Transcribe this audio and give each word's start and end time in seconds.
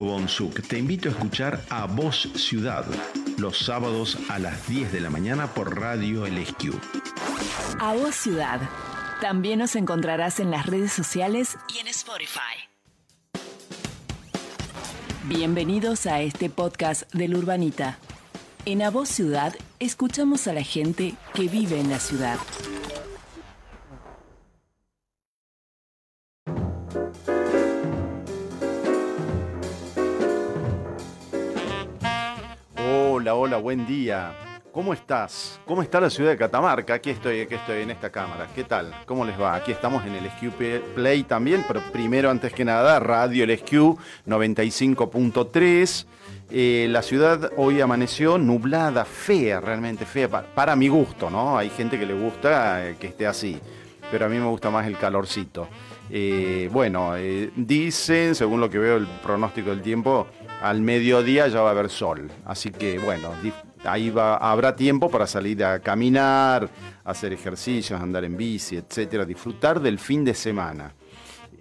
Bonsuk, 0.00 0.62
te 0.68 0.78
invito 0.78 1.08
a 1.08 1.12
escuchar 1.12 1.60
a 1.70 1.86
Voz 1.86 2.28
Ciudad 2.36 2.86
los 3.36 3.58
sábados 3.58 4.16
a 4.28 4.38
las 4.38 4.68
10 4.68 4.92
de 4.92 5.00
la 5.00 5.10
mañana 5.10 5.52
por 5.52 5.76
Radio 5.76 6.24
LSQ. 6.24 6.72
A 7.80 7.94
Voz 7.94 8.14
Ciudad. 8.14 8.60
También 9.20 9.58
nos 9.58 9.74
encontrarás 9.74 10.38
en 10.38 10.52
las 10.52 10.66
redes 10.66 10.92
sociales 10.92 11.58
y 11.74 11.80
en 11.80 11.88
Spotify. 11.88 12.38
Bienvenidos 15.24 16.06
a 16.06 16.20
este 16.20 16.48
podcast 16.48 17.12
del 17.12 17.34
Urbanita. 17.34 17.98
En 18.66 18.82
A 18.82 18.90
Voz 18.90 19.08
Ciudad 19.08 19.52
escuchamos 19.80 20.46
a 20.46 20.52
la 20.52 20.62
gente 20.62 21.16
que 21.34 21.48
vive 21.48 21.80
en 21.80 21.90
la 21.90 21.98
ciudad. 21.98 22.38
Buen 33.58 33.86
día. 33.86 34.34
¿Cómo 34.72 34.92
estás? 34.92 35.60
¿Cómo 35.66 35.82
está 35.82 36.00
la 36.00 36.10
ciudad 36.10 36.30
de 36.30 36.36
Catamarca? 36.36 36.94
Aquí 36.94 37.10
estoy, 37.10 37.40
aquí 37.40 37.54
estoy 37.54 37.82
en 37.82 37.90
esta 37.90 38.10
cámara. 38.10 38.46
¿Qué 38.54 38.64
tal? 38.64 38.94
¿Cómo 39.06 39.24
les 39.24 39.38
va? 39.40 39.54
Aquí 39.54 39.72
estamos 39.72 40.04
en 40.06 40.14
el 40.14 40.30
SQ 40.30 40.94
Play 40.94 41.24
también, 41.24 41.64
pero 41.66 41.82
primero, 41.92 42.30
antes 42.30 42.52
que 42.52 42.64
nada, 42.64 43.00
Radio 43.00 43.44
El 43.44 43.58
SQ 43.58 43.98
95.3. 44.26 46.06
Eh, 46.50 46.86
la 46.90 47.02
ciudad 47.02 47.50
hoy 47.56 47.80
amaneció 47.80 48.38
nublada, 48.38 49.04
fea, 49.04 49.60
realmente 49.60 50.06
fea, 50.06 50.28
para, 50.28 50.76
mi 50.76 50.88
gusto, 50.88 51.28
¿no? 51.28 51.58
Hay 51.58 51.70
gente 51.70 51.98
que 51.98 52.06
le 52.06 52.14
gusta 52.14 52.88
eh, 52.88 52.96
que 52.98 53.08
esté 53.08 53.26
así, 53.26 53.58
pero 54.10 54.26
a 54.26 54.28
mí 54.28 54.38
me 54.38 54.46
gusta 54.46 54.70
más 54.70 54.86
el 54.86 54.96
calorcito. 54.96 55.68
Eh, 56.10 56.70
bueno, 56.72 57.14
dicen, 57.54 58.34
según 58.34 58.60
lo 58.60 58.70
que 58.70 58.78
veo 58.78 58.96
el 58.96 59.06
pronóstico 59.06 59.70
del 59.70 59.82
tiempo, 59.82 60.26
al 60.62 60.80
mediodía 60.80 61.48
ya 61.48 61.60
va 61.60 61.68
a 61.68 61.72
haber 61.72 61.90
sol. 61.90 62.30
Así 62.44 62.70
que 62.70 62.98
bueno, 62.98 63.32
ahí 63.84 64.10
va, 64.10 64.36
habrá 64.36 64.74
tiempo 64.76 65.10
para 65.10 65.26
salir 65.26 65.64
a 65.64 65.80
caminar, 65.80 66.68
hacer 67.04 67.32
ejercicios, 67.32 68.00
andar 68.00 68.24
en 68.24 68.36
bici, 68.36 68.76
etcétera, 68.76 69.24
disfrutar 69.24 69.80
del 69.80 69.98
fin 69.98 70.24
de 70.24 70.34
semana. 70.34 70.92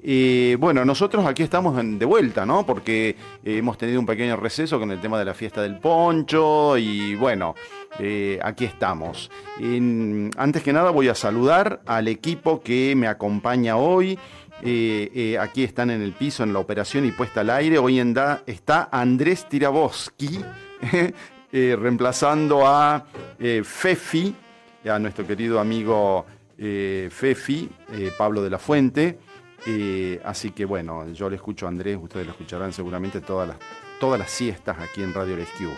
Eh, 0.04 0.56
bueno, 0.60 0.86
nosotros 0.86 1.26
aquí 1.26 1.44
estamos 1.44 1.76
de 1.84 2.06
vuelta, 2.06 2.46
¿no? 2.46 2.66
Porque 2.66 3.10
eh, 3.44 3.58
hemos 3.58 3.78
tenido 3.78 4.00
un 4.00 4.06
pequeño 4.06 4.38
receso 4.38 4.80
con 4.80 4.92
el 4.92 5.02
tema 5.02 5.18
de 5.18 5.26
la 5.26 5.34
fiesta 5.34 5.62
del 5.62 5.80
poncho 5.80 6.78
y 6.78 7.16
bueno, 7.16 7.56
eh, 8.00 8.40
aquí 8.44 8.66
estamos. 8.66 9.30
antes 10.38 10.64
que 10.64 10.72
nada 10.72 10.92
voy 10.92 11.10
a 11.10 11.16
saludar 11.16 11.82
al 11.86 12.08
equipo 12.08 12.62
que 12.62 12.94
me 12.96 13.08
acompaña 13.08 13.78
hoy. 13.78 14.18
Aquí 14.60 15.64
están 15.64 15.92
en 15.92 16.02
el 16.02 16.14
piso 16.14 16.44
en 16.44 16.54
la 16.54 16.60
operación 16.60 17.06
y 17.06 17.12
puesta 17.12 17.42
al 17.42 17.50
aire. 17.50 17.78
Hoy 17.78 18.00
en 18.00 18.14
da 18.14 18.44
está 18.46 18.90
Andrés 18.92 19.48
Tiraboski, 19.50 20.40
reemplazando 21.52 22.66
a 22.66 23.06
Fefi, 23.64 24.36
a 24.90 25.00
nuestro 25.00 25.26
querido 25.28 25.60
amigo 25.60 26.26
Fefi, 26.58 27.70
Pablo 28.18 28.42
de 28.42 28.50
la 28.50 28.60
Fuente. 28.60 29.18
Eh, 29.66 30.22
así 30.24 30.52
que 30.52 30.66
bueno, 30.66 31.12
yo 31.12 31.30
le 31.30 31.36
escucho 31.36 31.66
a 31.66 31.70
Andrés, 31.70 31.98
ustedes 32.02 32.26
lo 32.26 32.32
escucharán 32.32 32.72
seguramente 32.72 33.22
todas 33.22 33.48
las, 33.48 33.58
todas 34.00 34.20
las 34.20 34.30
siestas 34.30 34.78
aquí 34.80 35.04
en 35.04 35.14
Radio 35.14 35.36
Rescue. 35.36 35.74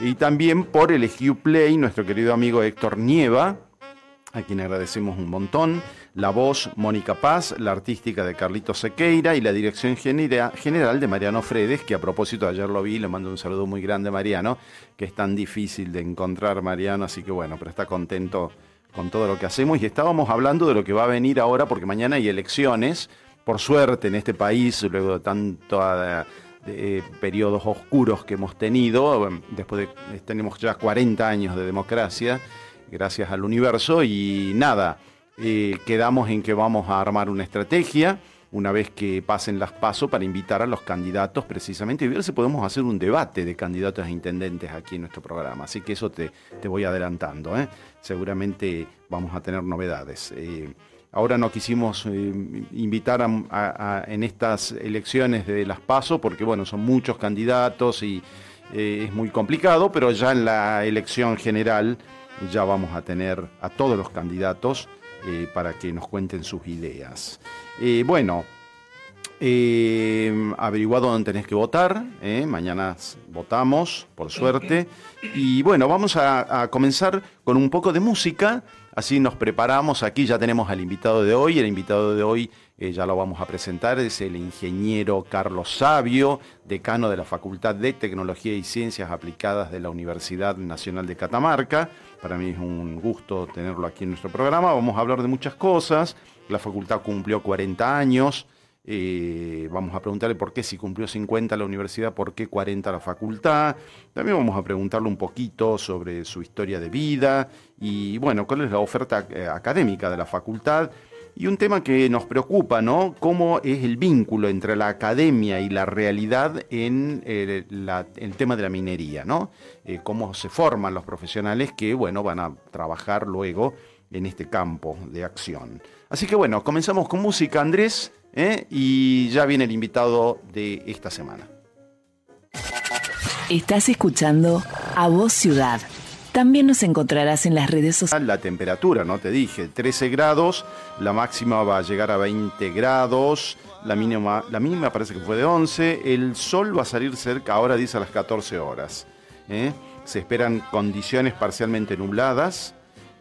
Y 0.00 0.14
también 0.14 0.64
por 0.64 0.92
el 0.92 1.02
Rescue 1.02 1.34
Play, 1.34 1.76
nuestro 1.76 2.04
querido 2.04 2.32
amigo 2.32 2.62
Héctor 2.62 2.98
Nieva, 2.98 3.56
a 4.32 4.42
quien 4.42 4.60
agradecemos 4.60 5.18
un 5.18 5.28
montón, 5.28 5.82
la 6.14 6.30
voz 6.30 6.70
Mónica 6.76 7.14
Paz, 7.14 7.54
la 7.58 7.72
artística 7.72 8.24
de 8.24 8.34
Carlito 8.34 8.74
Sequeira 8.74 9.36
y 9.36 9.40
la 9.40 9.52
dirección 9.52 9.96
general 9.96 11.00
de 11.00 11.06
Mariano 11.06 11.42
Fredes, 11.42 11.82
que 11.82 11.94
a 11.94 12.00
propósito 12.00 12.48
ayer 12.48 12.68
lo 12.68 12.82
vi, 12.82 12.98
le 12.98 13.08
mando 13.08 13.30
un 13.30 13.38
saludo 13.38 13.66
muy 13.66 13.80
grande 13.80 14.08
a 14.08 14.12
Mariano, 14.12 14.58
que 14.96 15.04
es 15.04 15.14
tan 15.14 15.36
difícil 15.36 15.92
de 15.92 16.00
encontrar 16.00 16.62
Mariano, 16.62 17.04
así 17.04 17.22
que 17.22 17.30
bueno, 17.30 17.56
pero 17.58 17.70
está 17.70 17.86
contento 17.86 18.50
con 18.94 19.10
todo 19.10 19.28
lo 19.28 19.38
que 19.38 19.46
hacemos. 19.46 19.80
Y 19.80 19.86
estábamos 19.86 20.28
hablando 20.30 20.66
de 20.66 20.74
lo 20.74 20.84
que 20.84 20.92
va 20.92 21.04
a 21.04 21.08
venir 21.08 21.38
ahora 21.40 21.66
porque 21.66 21.86
mañana 21.86 22.16
hay 22.16 22.28
elecciones, 22.28 23.10
por 23.44 23.60
suerte 23.60 24.08
en 24.08 24.14
este 24.14 24.34
país, 24.34 24.82
luego 24.82 25.14
de 25.14 25.20
tantos 25.20 25.82
eh, 26.66 27.02
periodos 27.20 27.62
oscuros 27.64 28.24
que 28.24 28.34
hemos 28.34 28.56
tenido, 28.56 29.30
después 29.50 29.86
de, 29.86 30.18
tenemos 30.20 30.58
ya 30.58 30.74
40 30.74 31.26
años 31.26 31.56
de 31.56 31.64
democracia, 31.64 32.40
gracias 32.90 33.30
al 33.30 33.44
universo 33.44 34.02
y 34.02 34.52
nada, 34.54 34.98
eh, 35.40 35.78
quedamos 35.86 36.28
en 36.30 36.42
que 36.42 36.52
vamos 36.52 36.88
a 36.88 37.00
armar 37.00 37.30
una 37.30 37.44
estrategia 37.44 38.18
una 38.50 38.72
vez 38.72 38.90
que 38.90 39.22
pasen 39.22 39.58
las 39.58 39.72
pasos 39.72 40.10
para 40.10 40.24
invitar 40.24 40.62
a 40.62 40.66
los 40.66 40.80
candidatos 40.80 41.44
precisamente 41.44 42.04
y 42.04 42.08
ver 42.08 42.24
si 42.24 42.32
podemos 42.32 42.64
hacer 42.64 42.82
un 42.82 42.98
debate 42.98 43.44
de 43.44 43.54
candidatos 43.54 44.04
a 44.04 44.10
intendentes 44.10 44.70
aquí 44.72 44.94
en 44.94 45.02
nuestro 45.02 45.20
programa. 45.20 45.64
Así 45.64 45.82
que 45.82 45.92
eso 45.92 46.10
te, 46.10 46.30
voy 46.66 46.84
adelantando. 46.84 47.56
¿eh? 47.58 47.68
Seguramente 48.00 48.86
vamos 49.10 49.34
a 49.34 49.42
tener 49.42 49.62
novedades. 49.62 50.32
Eh, 50.34 50.72
ahora 51.12 51.36
no 51.36 51.52
quisimos 51.52 52.06
invitar 52.06 53.20
en 54.08 54.22
estas 54.22 54.72
elecciones 54.72 55.46
de 55.46 55.66
las 55.66 55.80
pasos 55.80 56.18
porque 56.18 56.42
bueno, 56.42 56.64
son 56.64 56.80
muchos 56.80 57.18
candidatos 57.18 58.02
y 58.02 58.22
es 58.72 59.12
muy 59.12 59.28
complicado, 59.28 59.92
pero 59.92 60.10
ya 60.10 60.32
en 60.32 60.46
la 60.46 60.84
elección 60.84 61.36
general 61.36 61.98
ya 62.50 62.64
vamos 62.64 62.94
a 62.94 63.02
tener 63.02 63.44
a 63.60 63.68
todos 63.68 63.96
los 63.96 64.10
candidatos 64.10 64.88
para 65.52 65.74
que 65.74 65.92
nos 65.92 66.08
cuenten 66.08 66.44
sus 66.44 66.66
ideas. 66.66 67.40
Eh, 67.80 68.02
bueno, 68.06 68.44
eh, 69.40 70.52
averiguado 70.56 71.10
dónde 71.10 71.32
tenés 71.32 71.46
que 71.46 71.54
votar. 71.54 72.04
Eh, 72.22 72.44
mañana 72.46 72.96
votamos, 73.28 74.06
por 74.14 74.30
suerte. 74.30 74.88
Y 75.34 75.62
bueno, 75.62 75.88
vamos 75.88 76.16
a, 76.16 76.68
comenzar 76.70 77.22
con 77.44 77.56
un 77.56 77.70
poco 77.70 77.92
de 77.92 78.00
música. 78.00 78.64
Así 78.94 79.20
nos 79.20 79.34
preparamos. 79.36 80.02
Aquí 80.02 80.26
ya 80.26 80.38
tenemos 80.38 80.68
al 80.70 80.80
invitado 80.80 81.22
de 81.22 81.34
hoy. 81.34 81.58
El 81.58 81.66
invitado 81.66 82.16
de 82.16 82.22
hoy 82.24 82.50
ya 82.78 83.06
lo 83.06 83.16
vamos 83.16 83.40
a 83.40 83.46
presentar. 83.46 84.00
Es 84.00 84.20
el 84.20 84.34
ingeniero 84.34 85.24
Carlos 85.28 85.76
Sabio, 85.76 86.40
decano 86.64 87.08
de 87.08 87.16
la 87.16 87.24
Facultad 87.24 87.76
de 87.76 87.92
Tecnología 87.92 88.54
y 88.54 88.64
Ciencias 88.64 89.12
Aplicadas 89.12 89.70
de 89.70 89.78
la 89.78 89.90
Universidad 89.90 90.56
Nacional 90.56 91.06
de 91.06 91.16
Catamarca. 91.16 91.90
Para 92.20 92.36
mí 92.36 92.50
es 92.50 92.58
un 92.58 93.00
gusto 93.00 93.46
tenerlo 93.46 93.86
aquí 93.86 94.04
en 94.04 94.10
nuestro 94.10 94.30
programa. 94.30 94.72
Vamos 94.72 94.96
a 94.96 95.00
hablar 95.00 95.22
de 95.22 95.28
muchas 95.28 95.54
cosas. 95.54 96.16
La 96.48 96.58
facultad 96.58 97.00
cumplió 97.02 97.42
40 97.42 97.98
años. 97.98 98.46
Eh, 98.90 99.68
vamos 99.70 99.94
a 99.94 100.00
preguntarle 100.00 100.34
por 100.34 100.54
qué 100.54 100.62
si 100.62 100.78
cumplió 100.78 101.06
50 101.06 101.54
la 101.58 101.64
universidad, 101.66 102.14
por 102.14 102.32
qué 102.32 102.46
40 102.46 102.90
la 102.90 103.00
facultad. 103.00 103.76
También 104.14 104.36
vamos 104.36 104.56
a 104.56 104.64
preguntarle 104.64 105.08
un 105.08 105.18
poquito 105.18 105.76
sobre 105.76 106.24
su 106.24 106.40
historia 106.40 106.80
de 106.80 106.88
vida 106.88 107.50
y 107.78 108.16
bueno, 108.18 108.46
cuál 108.46 108.62
es 108.62 108.70
la 108.70 108.78
oferta 108.78 109.26
eh, 109.30 109.46
académica 109.46 110.08
de 110.08 110.16
la 110.16 110.24
facultad. 110.24 110.90
Y 111.40 111.46
un 111.46 111.56
tema 111.56 111.84
que 111.84 112.10
nos 112.10 112.24
preocupa, 112.24 112.82
¿no? 112.82 113.14
¿Cómo 113.20 113.60
es 113.62 113.84
el 113.84 113.96
vínculo 113.96 114.48
entre 114.48 114.74
la 114.74 114.88
academia 114.88 115.60
y 115.60 115.68
la 115.68 115.86
realidad 115.86 116.64
en 116.68 117.22
eh, 117.24 117.64
el, 117.68 118.36
tema 118.36 118.56
de 118.56 118.62
la 118.64 118.68
minería, 118.68 119.24
¿no? 119.24 119.52
cómo 120.02 120.34
se 120.34 120.48
forman 120.48 120.94
los 120.94 121.04
profesionales 121.04 121.70
que, 121.76 121.94
bueno, 121.94 122.24
van 122.24 122.40
a 122.40 122.56
trabajar 122.72 123.28
luego 123.28 123.74
en 124.10 124.26
este 124.26 124.50
campo 124.50 124.98
de 125.12 125.22
acción. 125.22 125.80
Así 126.08 126.26
que 126.26 126.34
bueno, 126.34 126.64
comenzamos 126.64 127.08
con 127.08 127.22
música, 127.22 127.60
Andrés, 127.60 128.10
¿eh? 128.32 128.66
y 128.68 129.28
ya 129.28 129.46
viene 129.46 129.62
el 129.62 129.70
invitado 129.70 130.40
de 130.52 130.82
esta 130.86 131.08
semana. 131.08 131.48
Estás 133.48 133.88
escuchando 133.88 134.60
A 134.96 135.06
Voz 135.06 135.34
Ciudad. 135.34 135.80
También 136.38 136.68
nos 136.68 136.84
encontrarás 136.84 137.46
en 137.46 137.56
las 137.56 137.68
redes 137.68 137.96
sociales. 137.96 138.28
La 138.28 138.38
temperatura, 138.38 139.04
no 139.04 139.18
te 139.18 139.32
dije, 139.32 139.66
13 139.66 140.08
grados, 140.08 140.64
la 141.00 141.12
máxima 141.12 141.64
va 141.64 141.78
a 141.78 141.82
llegar 141.82 142.12
a 142.12 142.16
20 142.16 142.70
grados, 142.70 143.58
la 143.84 143.96
mínima, 143.96 144.44
la 144.48 144.60
mínima 144.60 144.92
parece 144.92 145.14
que 145.14 145.18
fue 145.18 145.34
de 145.34 145.42
11, 145.42 146.14
el 146.14 146.36
sol 146.36 146.78
va 146.78 146.82
a 146.82 146.84
salir 146.84 147.16
cerca, 147.16 147.54
ahora 147.54 147.74
dice 147.74 147.96
a 147.96 148.00
las 148.00 148.10
14 148.10 148.56
horas. 148.60 149.08
¿eh? 149.48 149.72
Se 150.04 150.20
esperan 150.20 150.62
condiciones 150.70 151.34
parcialmente 151.34 151.96
nubladas, 151.96 152.72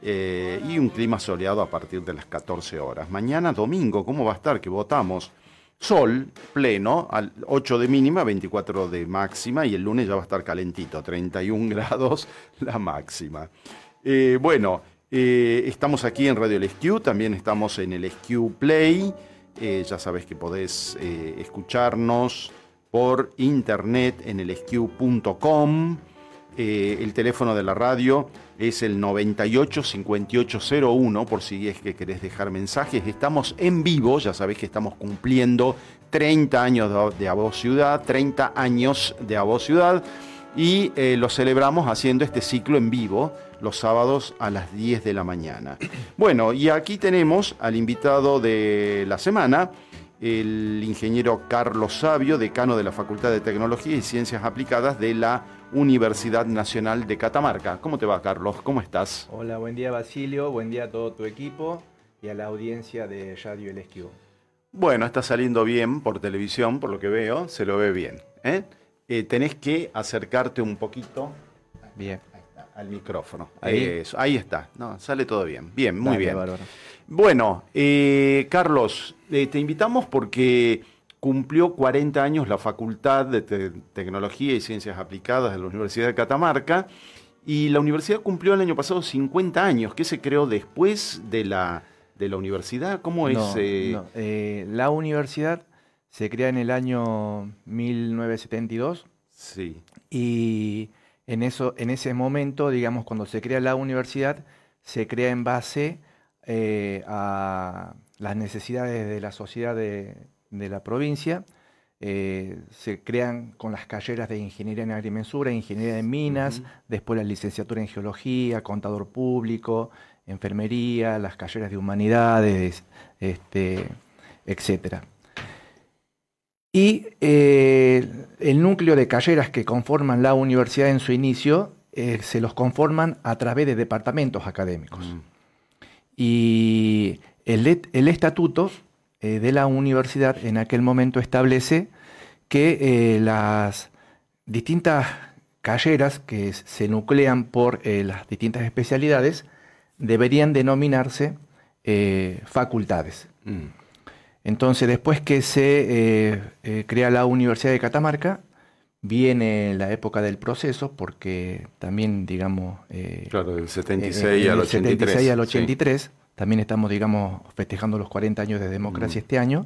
eh, 0.03 0.61
y 0.69 0.77
un 0.77 0.89
clima 0.89 1.17
soleado 1.17 1.63
a 1.63 1.71
partir 1.71 2.03
de 2.03 2.13
las 2.13 2.27
14 2.27 2.79
horas. 2.79 3.09
Mañana 3.09 3.51
domingo, 3.51 4.05
¿cómo 4.05 4.25
va 4.25 4.33
a 4.33 4.35
estar? 4.35 4.61
Que 4.61 4.69
votamos 4.69 5.31
sol 5.79 6.31
pleno, 6.53 7.07
al 7.11 7.31
8 7.45 7.79
de 7.79 7.87
mínima, 7.87 8.23
24 8.23 8.89
de 8.89 9.05
máxima 9.05 9.65
y 9.65 9.75
el 9.75 9.83
lunes 9.83 10.07
ya 10.07 10.15
va 10.15 10.21
a 10.21 10.23
estar 10.23 10.43
calentito, 10.43 11.01
31 11.01 11.69
grados 11.75 12.27
la 12.59 12.79
máxima. 12.79 13.49
Eh, 14.03 14.37
bueno, 14.41 14.81
eh, 15.11 15.63
estamos 15.65 16.03
aquí 16.03 16.27
en 16.27 16.35
Radio 16.35 16.57
El 16.57 17.01
también 17.01 17.33
estamos 17.33 17.79
en 17.79 17.93
el 17.93 18.09
SQ 18.09 18.57
Play, 18.57 19.13
ya 19.59 19.97
sabes 19.97 20.27
que 20.27 20.35
podés 20.35 20.95
escucharnos 21.01 22.51
por 22.91 23.31
internet 23.37 24.21
en 24.25 24.39
el 24.39 24.55
Eh, 26.57 26.97
el 27.01 27.13
teléfono 27.13 27.53
de 27.53 27.61
la 27.61 27.75
radio 27.75 28.29
es 28.59 28.81
el 28.83 28.99
98 28.99 29.83
5801 29.83 31.25
por 31.25 31.41
si 31.41 31.67
es 31.67 31.79
que 31.79 31.95
querés 31.95 32.21
dejar 32.21 32.49
mensajes. 32.49 33.05
Estamos 33.05 33.55
en 33.57 33.83
vivo, 33.83 34.19
ya 34.19 34.33
sabés 34.33 34.57
que 34.57 34.65
estamos 34.65 34.95
cumpliendo 34.95 35.75
30 36.09 36.63
años 36.63 37.17
de, 37.19 37.27
Abo 37.27 37.51
Ciudad, 37.51 38.03
30 38.05 38.53
años 38.55 39.15
de 39.19 39.37
Abo 39.37 39.59
Ciudad 39.59 40.03
y 40.55 40.91
eh, 40.95 41.15
lo 41.17 41.29
celebramos 41.29 41.87
haciendo 41.87 42.23
este 42.23 42.41
ciclo 42.41 42.77
en 42.77 42.89
vivo 42.89 43.33
los 43.61 43.77
sábados 43.77 44.33
a 44.39 44.49
las 44.49 44.73
10 44.75 45.03
de 45.03 45.13
la 45.13 45.23
mañana. 45.23 45.77
Bueno, 46.15 46.53
y 46.53 46.69
aquí 46.69 46.97
tenemos 46.97 47.55
al 47.59 47.75
invitado 47.75 48.39
de 48.39 49.05
la 49.07 49.17
semana, 49.17 49.71
el 50.19 50.83
ingeniero 50.83 51.43
Carlos 51.47 51.99
Sabio, 51.99 52.37
decano 52.37 52.75
de 52.75 52.83
la 52.83 52.91
Facultad 52.91 53.31
de 53.31 53.39
Tecnología 53.39 53.95
y 53.95 54.01
Ciencias 54.01 54.43
Aplicadas 54.43 54.99
de 54.99 55.13
la 55.13 55.45
Universidad 55.73 56.45
Nacional 56.45 57.05
de 57.05 57.17
Catamarca. 57.17 57.79
¿Cómo 57.81 57.97
te 57.97 58.05
va, 58.05 58.21
Carlos? 58.21 58.61
¿Cómo 58.63 58.81
estás? 58.81 59.27
Hola, 59.31 59.57
buen 59.57 59.75
día, 59.75 59.91
Basilio. 59.91 60.51
Buen 60.51 60.71
día 60.71 60.85
a 60.85 60.91
todo 60.91 61.13
tu 61.13 61.25
equipo 61.25 61.83
y 62.21 62.29
a 62.29 62.33
la 62.33 62.45
audiencia 62.45 63.07
de 63.07 63.35
Radio 63.35 63.69
El 63.69 63.77
Esquivo. 63.77 64.11
Bueno, 64.71 65.05
está 65.05 65.21
saliendo 65.21 65.63
bien 65.63 66.01
por 66.01 66.19
televisión, 66.19 66.79
por 66.79 66.89
lo 66.89 66.99
que 66.99 67.07
veo, 67.07 67.47
se 67.47 67.65
lo 67.65 67.77
ve 67.77 67.91
bien. 67.91 68.21
¿eh? 68.43 68.63
Eh, 69.07 69.23
tenés 69.23 69.55
que 69.55 69.91
acercarte 69.93 70.61
un 70.61 70.77
poquito 70.77 71.31
bien. 71.95 72.19
al 72.75 72.89
micrófono. 72.89 73.49
Ahí, 73.61 74.03
ahí 74.17 74.35
está. 74.35 74.69
No, 74.77 74.99
sale 74.99 75.25
todo 75.25 75.45
bien. 75.45 75.71
Bien, 75.75 75.97
muy 75.97 76.17
bien. 76.17 76.35
Bueno, 77.07 77.63
eh, 77.73 78.47
Carlos, 78.49 79.15
te 79.29 79.59
invitamos 79.59 80.05
porque 80.05 80.83
cumplió 81.19 81.73
40 81.73 82.21
años 82.23 82.47
la 82.47 82.57
Facultad 82.57 83.25
de 83.25 83.41
Tecnología 83.93 84.53
y 84.53 84.61
Ciencias 84.61 84.97
Aplicadas 84.97 85.53
de 85.53 85.59
la 85.59 85.67
Universidad 85.67 86.07
de 86.07 86.15
Catamarca 86.15 86.87
y 87.45 87.69
la 87.69 87.79
universidad 87.79 88.19
cumplió 88.19 88.53
el 88.53 88.61
año 88.61 88.75
pasado 88.75 89.01
50 89.01 89.65
años. 89.65 89.93
¿Qué 89.95 90.03
se 90.03 90.19
creó 90.19 90.47
después 90.47 91.21
de 91.29 91.45
la, 91.45 91.83
de 92.15 92.27
la 92.27 92.35
universidad? 92.35 93.01
¿Cómo 93.01 93.29
es? 93.29 93.37
Eh? 93.55 93.97
Eh, 94.15 94.67
la 94.69 94.89
universidad 94.89 95.65
se 96.09 96.29
crea 96.29 96.49
en 96.49 96.57
el 96.57 96.71
año 96.71 97.53
1972. 97.63 99.05
Sí. 99.31 99.81
Y 100.09 100.89
en, 101.25 101.41
eso, 101.41 101.73
en 101.77 101.89
ese 101.89 102.13
momento, 102.13 102.69
digamos, 102.69 103.05
cuando 103.05 103.25
se 103.25 103.39
crea 103.39 103.61
la 103.61 103.75
universidad, 103.75 104.43
se 104.81 105.07
crea 105.07 105.29
en 105.29 105.45
base 105.45 105.99
eh, 106.47 107.03
a 107.07 107.93
las 108.17 108.35
necesidades 108.35 109.07
de 109.07 109.21
la 109.21 109.31
sociedad 109.31 109.75
de, 109.75 110.15
de 110.49 110.69
la 110.69 110.83
provincia. 110.83 111.43
Eh, 111.99 112.59
se 112.69 113.03
crean 113.03 113.53
con 113.57 113.71
las 113.71 113.87
carreras 113.87 114.29
de 114.29 114.37
ingeniería 114.37 114.83
en 114.83 114.91
agrimensura, 114.91 115.51
ingeniería 115.51 115.97
en 115.97 116.09
minas, 116.09 116.61
después 116.87 117.17
la 117.17 117.23
licenciatura 117.23 117.81
en 117.81 117.87
geología, 117.87 118.61
contador 118.61 119.07
público, 119.07 119.89
enfermería, 120.27 121.17
las 121.17 121.35
carreras 121.37 121.71
de 121.71 121.77
humanidades, 121.77 122.83
este, 123.19 123.87
etc. 124.45 124.97
Y 126.71 127.07
eh, 127.19 128.07
el 128.39 128.61
núcleo 128.61 128.95
de 128.95 129.07
carreras 129.07 129.49
que 129.49 129.65
conforman 129.65 130.21
la 130.21 130.35
universidad 130.35 130.89
en 130.89 130.99
su 130.99 131.13
inicio 131.13 131.73
eh, 131.93 132.19
se 132.21 132.41
los 132.41 132.53
conforman 132.53 133.17
a 133.23 133.39
través 133.39 133.65
de 133.65 133.75
departamentos 133.75 134.45
académicos. 134.45 135.15
Y 136.17 137.21
el, 137.45 137.81
el 137.93 138.07
estatuto 138.09 138.71
eh, 139.21 139.39
de 139.39 139.51
la 139.51 139.65
universidad 139.65 140.43
en 140.45 140.57
aquel 140.57 140.81
momento 140.81 141.19
establece 141.19 141.87
que 142.49 143.15
eh, 143.15 143.19
las 143.19 143.89
distintas 144.45 145.07
carreras 145.61 146.19
que 146.19 146.53
se 146.53 146.87
nuclean 146.87 147.45
por 147.45 147.79
eh, 147.83 148.03
las 148.03 148.27
distintas 148.27 148.63
especialidades 148.63 149.45
deberían 149.97 150.53
denominarse 150.53 151.35
facultades. 152.43 153.29
Mm. 153.45 153.67
Entonces, 154.43 154.89
después 154.89 155.21
que 155.21 155.41
se 155.41 156.41
crea 156.85 157.09
la 157.09 157.25
Universidad 157.25 157.71
de 157.71 157.79
Catamarca, 157.79 158.41
viene 159.07 159.73
la 159.75 159.91
época 159.91 160.21
del 160.21 160.37
proceso, 160.37 160.93
porque 160.93 161.67
también, 161.79 162.25
digamos... 162.25 162.79
claro, 163.29 163.55
del 163.55 163.69
76 163.69 164.49
al 164.49 164.59
83. 164.59 164.99
76 164.99 165.29
al 165.31 165.39
83 165.39 166.11
también 166.35 166.59
estamos, 166.59 166.91
digamos, 166.91 167.41
festejando 167.55 167.97
los 167.97 168.09
40 168.09 168.43
años 168.43 168.59
de 168.59 168.69
democracia 168.69 169.17
este 169.19 169.39
año. 169.39 169.65